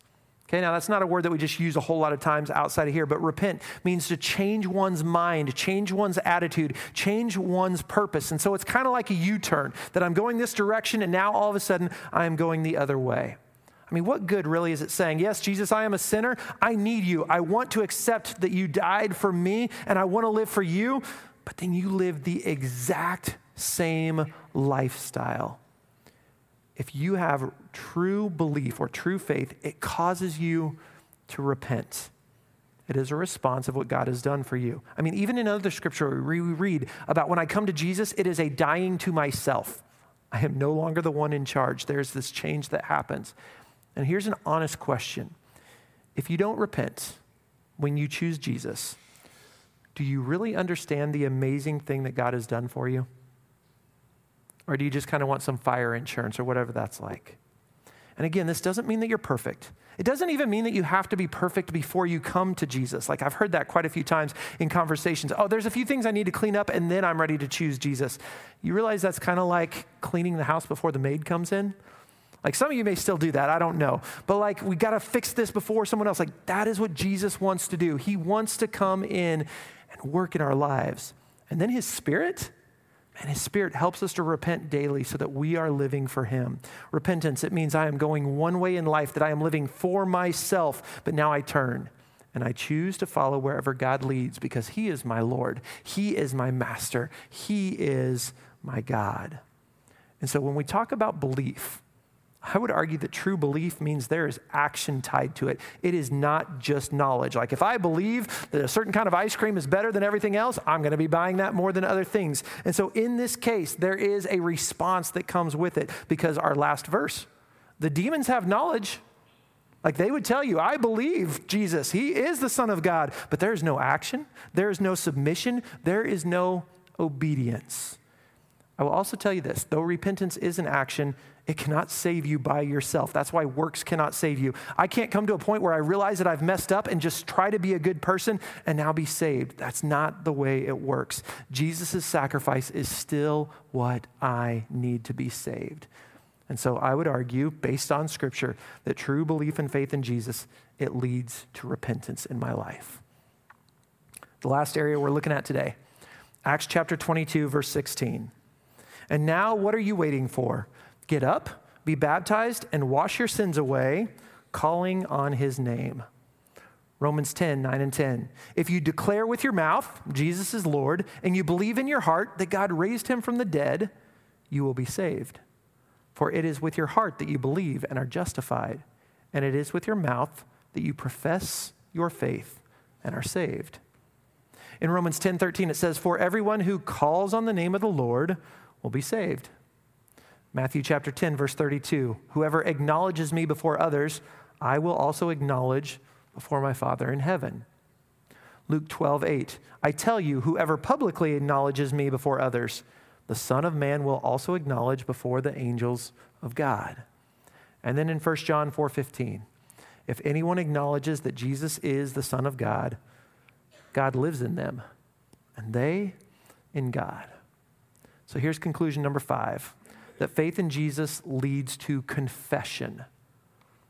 Okay, 0.52 0.60
now 0.60 0.72
that's 0.72 0.90
not 0.90 1.00
a 1.00 1.06
word 1.06 1.22
that 1.22 1.32
we 1.32 1.38
just 1.38 1.58
use 1.58 1.76
a 1.76 1.80
whole 1.80 1.98
lot 1.98 2.12
of 2.12 2.20
times 2.20 2.50
outside 2.50 2.86
of 2.86 2.92
here, 2.92 3.06
but 3.06 3.22
repent 3.22 3.62
means 3.84 4.08
to 4.08 4.18
change 4.18 4.66
one's 4.66 5.02
mind, 5.02 5.54
change 5.54 5.92
one's 5.92 6.18
attitude, 6.26 6.76
change 6.92 7.38
one's 7.38 7.80
purpose. 7.80 8.30
And 8.30 8.38
so 8.38 8.52
it's 8.52 8.62
kind 8.62 8.86
of 8.86 8.92
like 8.92 9.08
a 9.08 9.14
U 9.14 9.38
turn 9.38 9.72
that 9.94 10.02
I'm 10.02 10.12
going 10.12 10.36
this 10.36 10.52
direction 10.52 11.00
and 11.00 11.10
now 11.10 11.32
all 11.32 11.48
of 11.48 11.56
a 11.56 11.60
sudden 11.60 11.88
I 12.12 12.26
am 12.26 12.36
going 12.36 12.64
the 12.64 12.76
other 12.76 12.98
way. 12.98 13.36
I 13.90 13.94
mean, 13.94 14.04
what 14.04 14.26
good 14.26 14.46
really 14.46 14.72
is 14.72 14.82
it 14.82 14.90
saying, 14.90 15.20
Yes, 15.20 15.40
Jesus, 15.40 15.72
I 15.72 15.84
am 15.84 15.94
a 15.94 15.98
sinner. 15.98 16.36
I 16.60 16.74
need 16.74 17.04
you. 17.04 17.24
I 17.30 17.40
want 17.40 17.70
to 17.70 17.80
accept 17.80 18.42
that 18.42 18.50
you 18.50 18.68
died 18.68 19.16
for 19.16 19.32
me 19.32 19.70
and 19.86 19.98
I 19.98 20.04
want 20.04 20.24
to 20.24 20.28
live 20.28 20.50
for 20.50 20.62
you. 20.62 21.00
But 21.46 21.56
then 21.56 21.72
you 21.72 21.88
live 21.88 22.24
the 22.24 22.44
exact 22.46 23.38
same 23.54 24.34
lifestyle 24.52 25.61
if 26.82 26.96
you 26.96 27.14
have 27.14 27.52
true 27.72 28.28
belief 28.28 28.80
or 28.80 28.88
true 28.88 29.16
faith, 29.16 29.54
it 29.62 29.78
causes 29.78 30.40
you 30.40 30.76
to 31.28 31.40
repent. 31.40 32.10
It 32.88 32.96
is 32.96 33.12
a 33.12 33.14
response 33.14 33.68
of 33.68 33.76
what 33.76 33.86
God 33.86 34.08
has 34.08 34.20
done 34.20 34.42
for 34.42 34.56
you. 34.56 34.82
I 34.98 35.02
mean, 35.02 35.14
even 35.14 35.38
in 35.38 35.46
other 35.46 35.70
scripture, 35.70 36.20
we 36.20 36.40
read 36.40 36.88
about 37.06 37.28
when 37.28 37.38
I 37.38 37.46
come 37.46 37.66
to 37.66 37.72
Jesus, 37.72 38.12
it 38.18 38.26
is 38.26 38.40
a 38.40 38.48
dying 38.48 38.98
to 38.98 39.12
myself. 39.12 39.80
I 40.32 40.40
am 40.40 40.58
no 40.58 40.72
longer 40.72 41.00
the 41.00 41.12
one 41.12 41.32
in 41.32 41.44
charge. 41.44 41.86
There's 41.86 42.10
this 42.10 42.32
change 42.32 42.70
that 42.70 42.86
happens. 42.86 43.32
And 43.94 44.04
here's 44.04 44.26
an 44.26 44.34
honest 44.44 44.80
question 44.80 45.36
If 46.16 46.30
you 46.30 46.36
don't 46.36 46.58
repent 46.58 47.12
when 47.76 47.96
you 47.96 48.08
choose 48.08 48.38
Jesus, 48.38 48.96
do 49.94 50.02
you 50.02 50.20
really 50.20 50.56
understand 50.56 51.14
the 51.14 51.26
amazing 51.26 51.78
thing 51.78 52.02
that 52.02 52.16
God 52.16 52.34
has 52.34 52.48
done 52.48 52.66
for 52.66 52.88
you? 52.88 53.06
Or 54.66 54.76
do 54.76 54.84
you 54.84 54.90
just 54.90 55.08
kind 55.08 55.22
of 55.22 55.28
want 55.28 55.42
some 55.42 55.58
fire 55.58 55.94
insurance 55.94 56.38
or 56.38 56.44
whatever 56.44 56.72
that's 56.72 57.00
like? 57.00 57.38
And 58.16 58.26
again, 58.26 58.46
this 58.46 58.60
doesn't 58.60 58.86
mean 58.86 59.00
that 59.00 59.08
you're 59.08 59.18
perfect. 59.18 59.72
It 59.98 60.04
doesn't 60.04 60.30
even 60.30 60.48
mean 60.48 60.64
that 60.64 60.72
you 60.72 60.82
have 60.84 61.08
to 61.10 61.16
be 61.16 61.26
perfect 61.26 61.72
before 61.72 62.06
you 62.06 62.18
come 62.18 62.54
to 62.56 62.66
Jesus. 62.66 63.08
Like 63.08 63.22
I've 63.22 63.34
heard 63.34 63.52
that 63.52 63.68
quite 63.68 63.84
a 63.84 63.88
few 63.88 64.02
times 64.02 64.34
in 64.58 64.68
conversations. 64.68 65.32
Oh, 65.36 65.48
there's 65.48 65.66
a 65.66 65.70
few 65.70 65.84
things 65.84 66.06
I 66.06 66.10
need 66.10 66.26
to 66.26 66.32
clean 66.32 66.56
up 66.56 66.70
and 66.70 66.90
then 66.90 67.04
I'm 67.04 67.20
ready 67.20 67.36
to 67.38 67.48
choose 67.48 67.78
Jesus. 67.78 68.18
You 68.62 68.74
realize 68.74 69.02
that's 69.02 69.18
kind 69.18 69.38
of 69.38 69.48
like 69.48 69.86
cleaning 70.00 70.36
the 70.36 70.44
house 70.44 70.66
before 70.66 70.92
the 70.92 70.98
maid 70.98 71.24
comes 71.24 71.52
in? 71.52 71.74
Like 72.42 72.54
some 72.54 72.70
of 72.70 72.76
you 72.76 72.84
may 72.84 72.94
still 72.94 73.16
do 73.16 73.30
that, 73.32 73.50
I 73.50 73.58
don't 73.58 73.78
know. 73.78 74.00
But 74.26 74.38
like 74.38 74.62
we 74.62 74.76
got 74.76 74.90
to 74.90 75.00
fix 75.00 75.32
this 75.32 75.50
before 75.50 75.86
someone 75.86 76.08
else. 76.08 76.18
Like 76.18 76.46
that 76.46 76.66
is 76.68 76.80
what 76.80 76.94
Jesus 76.94 77.40
wants 77.40 77.68
to 77.68 77.76
do. 77.76 77.96
He 77.96 78.16
wants 78.16 78.56
to 78.58 78.66
come 78.66 79.04
in 79.04 79.46
and 79.90 80.02
work 80.12 80.34
in 80.34 80.40
our 80.40 80.54
lives. 80.54 81.14
And 81.50 81.60
then 81.60 81.68
his 81.68 81.84
spirit, 81.84 82.50
and 83.20 83.28
His 83.28 83.40
Spirit 83.40 83.74
helps 83.74 84.02
us 84.02 84.12
to 84.14 84.22
repent 84.22 84.70
daily 84.70 85.04
so 85.04 85.18
that 85.18 85.32
we 85.32 85.56
are 85.56 85.70
living 85.70 86.06
for 86.06 86.24
Him. 86.24 86.58
Repentance, 86.90 87.44
it 87.44 87.52
means 87.52 87.74
I 87.74 87.86
am 87.86 87.98
going 87.98 88.36
one 88.36 88.58
way 88.58 88.76
in 88.76 88.86
life, 88.86 89.12
that 89.14 89.22
I 89.22 89.30
am 89.30 89.40
living 89.40 89.66
for 89.66 90.06
myself, 90.06 91.02
but 91.04 91.14
now 91.14 91.32
I 91.32 91.40
turn 91.40 91.90
and 92.34 92.42
I 92.42 92.52
choose 92.52 92.96
to 92.98 93.06
follow 93.06 93.38
wherever 93.38 93.74
God 93.74 94.02
leads 94.02 94.38
because 94.38 94.68
He 94.70 94.88
is 94.88 95.04
my 95.04 95.20
Lord. 95.20 95.60
He 95.82 96.16
is 96.16 96.34
my 96.34 96.50
Master. 96.50 97.10
He 97.28 97.70
is 97.70 98.32
my 98.62 98.80
God. 98.80 99.40
And 100.20 100.30
so 100.30 100.40
when 100.40 100.54
we 100.54 100.64
talk 100.64 100.92
about 100.92 101.20
belief, 101.20 101.82
I 102.42 102.58
would 102.58 102.72
argue 102.72 102.98
that 102.98 103.12
true 103.12 103.36
belief 103.36 103.80
means 103.80 104.08
there 104.08 104.26
is 104.26 104.40
action 104.52 105.00
tied 105.00 105.36
to 105.36 105.48
it. 105.48 105.60
It 105.80 105.94
is 105.94 106.10
not 106.10 106.58
just 106.58 106.92
knowledge. 106.92 107.36
Like 107.36 107.52
if 107.52 107.62
I 107.62 107.78
believe 107.78 108.48
that 108.50 108.64
a 108.64 108.68
certain 108.68 108.92
kind 108.92 109.06
of 109.06 109.14
ice 109.14 109.36
cream 109.36 109.56
is 109.56 109.66
better 109.66 109.92
than 109.92 110.02
everything 110.02 110.34
else, 110.34 110.58
I'm 110.66 110.82
going 110.82 110.90
to 110.90 110.96
be 110.96 111.06
buying 111.06 111.36
that 111.36 111.54
more 111.54 111.72
than 111.72 111.84
other 111.84 112.04
things. 112.04 112.42
And 112.64 112.74
so 112.74 112.88
in 112.90 113.16
this 113.16 113.36
case, 113.36 113.74
there 113.74 113.94
is 113.94 114.26
a 114.28 114.40
response 114.40 115.10
that 115.12 115.28
comes 115.28 115.54
with 115.54 115.78
it 115.78 115.90
because 116.08 116.36
our 116.36 116.56
last 116.56 116.88
verse, 116.88 117.26
the 117.78 117.90
demons 117.90 118.26
have 118.26 118.48
knowledge. 118.48 118.98
Like 119.84 119.96
they 119.96 120.10
would 120.10 120.24
tell 120.24 120.42
you, 120.42 120.58
I 120.58 120.76
believe 120.76 121.46
Jesus, 121.46 121.92
He 121.92 122.14
is 122.14 122.40
the 122.40 122.48
Son 122.48 122.70
of 122.70 122.82
God, 122.82 123.12
but 123.30 123.38
there 123.40 123.52
is 123.52 123.62
no 123.62 123.78
action, 123.78 124.26
there 124.52 124.70
is 124.70 124.80
no 124.80 124.94
submission, 124.94 125.62
there 125.84 126.02
is 126.02 126.24
no 126.24 126.64
obedience. 126.98 127.98
I 128.78 128.84
will 128.84 128.90
also 128.90 129.16
tell 129.16 129.32
you 129.32 129.40
this 129.40 129.64
though 129.64 129.80
repentance 129.80 130.36
is 130.36 130.58
an 130.58 130.66
action, 130.66 131.14
it 131.46 131.56
cannot 131.56 131.90
save 131.90 132.24
you 132.24 132.38
by 132.38 132.60
yourself. 132.60 133.12
That's 133.12 133.32
why 133.32 133.44
works 133.44 133.82
cannot 133.82 134.14
save 134.14 134.38
you. 134.38 134.54
I 134.78 134.86
can't 134.86 135.10
come 135.10 135.26
to 135.26 135.34
a 135.34 135.38
point 135.38 135.60
where 135.60 135.72
I 135.72 135.78
realize 135.78 136.18
that 136.18 136.26
I've 136.28 136.42
messed 136.42 136.70
up 136.70 136.86
and 136.86 137.00
just 137.00 137.26
try 137.26 137.50
to 137.50 137.58
be 137.58 137.74
a 137.74 137.80
good 137.80 138.00
person 138.00 138.38
and 138.64 138.78
now 138.78 138.92
be 138.92 139.04
saved. 139.04 139.58
That's 139.58 139.82
not 139.82 140.24
the 140.24 140.32
way 140.32 140.66
it 140.66 140.80
works. 140.80 141.22
Jesus' 141.50 142.04
sacrifice 142.06 142.70
is 142.70 142.88
still 142.88 143.50
what 143.72 144.06
I 144.20 144.66
need 144.70 145.02
to 145.04 145.14
be 145.14 145.28
saved. 145.28 145.88
And 146.48 146.60
so 146.60 146.76
I 146.76 146.94
would 146.94 147.08
argue, 147.08 147.50
based 147.50 147.90
on 147.90 148.06
scripture, 148.06 148.56
that 148.84 148.96
true 148.96 149.24
belief 149.24 149.58
and 149.58 149.70
faith 149.70 149.92
in 149.92 150.02
Jesus, 150.02 150.46
it 150.78 150.94
leads 150.94 151.46
to 151.54 151.66
repentance 151.66 152.24
in 152.24 152.38
my 152.38 152.52
life. 152.52 153.02
The 154.42 154.48
last 154.48 154.76
area 154.76 154.98
we're 154.98 155.10
looking 155.10 155.32
at 155.32 155.44
today, 155.44 155.76
Acts 156.44 156.66
chapter 156.66 156.96
22, 156.96 157.48
verse 157.48 157.68
16. 157.68 158.30
And 159.08 159.26
now 159.26 159.54
what 159.54 159.74
are 159.74 159.80
you 159.80 159.96
waiting 159.96 160.28
for? 160.28 160.68
Get 161.12 161.22
up, 161.22 161.68
be 161.84 161.94
baptized, 161.94 162.64
and 162.72 162.88
wash 162.88 163.18
your 163.18 163.28
sins 163.28 163.58
away, 163.58 164.08
calling 164.50 165.04
on 165.04 165.34
his 165.34 165.58
name. 165.58 166.04
Romans 167.00 167.34
10, 167.34 167.60
9 167.60 167.80
and 167.82 167.92
10. 167.92 168.30
If 168.56 168.70
you 168.70 168.80
declare 168.80 169.26
with 169.26 169.44
your 169.44 169.52
mouth 169.52 170.00
Jesus 170.10 170.54
is 170.54 170.64
Lord, 170.64 171.04
and 171.22 171.36
you 171.36 171.44
believe 171.44 171.76
in 171.76 171.86
your 171.86 172.00
heart 172.00 172.38
that 172.38 172.48
God 172.48 172.72
raised 172.72 173.08
him 173.08 173.20
from 173.20 173.36
the 173.36 173.44
dead, 173.44 173.90
you 174.48 174.64
will 174.64 174.72
be 174.72 174.86
saved. 174.86 175.40
For 176.14 176.32
it 176.32 176.46
is 176.46 176.62
with 176.62 176.78
your 176.78 176.86
heart 176.86 177.18
that 177.18 177.28
you 177.28 177.38
believe 177.38 177.84
and 177.90 177.98
are 177.98 178.06
justified, 178.06 178.82
and 179.34 179.44
it 179.44 179.54
is 179.54 179.74
with 179.74 179.86
your 179.86 179.96
mouth 179.96 180.46
that 180.72 180.82
you 180.82 180.94
profess 180.94 181.74
your 181.92 182.08
faith 182.08 182.62
and 183.04 183.14
are 183.14 183.20
saved. 183.20 183.80
In 184.80 184.90
Romans 184.90 185.18
10, 185.18 185.36
13, 185.36 185.68
it 185.68 185.76
says, 185.76 185.98
For 185.98 186.16
everyone 186.16 186.60
who 186.60 186.78
calls 186.78 187.34
on 187.34 187.44
the 187.44 187.52
name 187.52 187.74
of 187.74 187.82
the 187.82 187.86
Lord 187.86 188.38
will 188.82 188.88
be 188.88 189.02
saved. 189.02 189.50
Matthew 190.54 190.82
chapter 190.82 191.10
10, 191.10 191.36
verse 191.36 191.54
32 191.54 192.16
Whoever 192.30 192.62
acknowledges 192.62 193.32
me 193.32 193.44
before 193.44 193.80
others, 193.80 194.20
I 194.60 194.78
will 194.78 194.94
also 194.94 195.30
acknowledge 195.30 195.98
before 196.34 196.60
my 196.60 196.72
Father 196.72 197.10
in 197.10 197.20
heaven. 197.20 197.64
Luke 198.68 198.88
12, 198.88 199.24
8. 199.24 199.58
I 199.82 199.90
tell 199.90 200.20
you, 200.20 200.42
whoever 200.42 200.76
publicly 200.76 201.34
acknowledges 201.34 201.92
me 201.92 202.10
before 202.10 202.40
others, 202.40 202.84
the 203.26 203.34
Son 203.34 203.64
of 203.64 203.74
Man 203.74 204.04
will 204.04 204.20
also 204.22 204.54
acknowledge 204.54 205.06
before 205.06 205.40
the 205.40 205.56
angels 205.58 206.12
of 206.42 206.54
God. 206.54 207.02
And 207.82 207.98
then 207.98 208.08
in 208.08 208.18
1 208.18 208.36
John 208.36 208.70
4, 208.70 208.88
15. 208.88 209.42
If 210.06 210.20
anyone 210.24 210.58
acknowledges 210.58 211.20
that 211.20 211.34
Jesus 211.34 211.78
is 211.78 212.12
the 212.12 212.22
Son 212.22 212.46
of 212.46 212.56
God, 212.56 212.96
God 213.92 214.16
lives 214.16 214.42
in 214.42 214.54
them, 214.54 214.82
and 215.56 215.72
they 215.72 216.14
in 216.72 216.90
God. 216.90 217.24
So 218.26 218.38
here's 218.38 218.58
conclusion 218.58 219.02
number 219.02 219.20
five 219.20 219.74
that 220.22 220.30
faith 220.30 220.58
in 220.58 220.70
Jesus 220.70 221.20
leads 221.26 221.76
to 221.78 222.02
confession. 222.02 223.04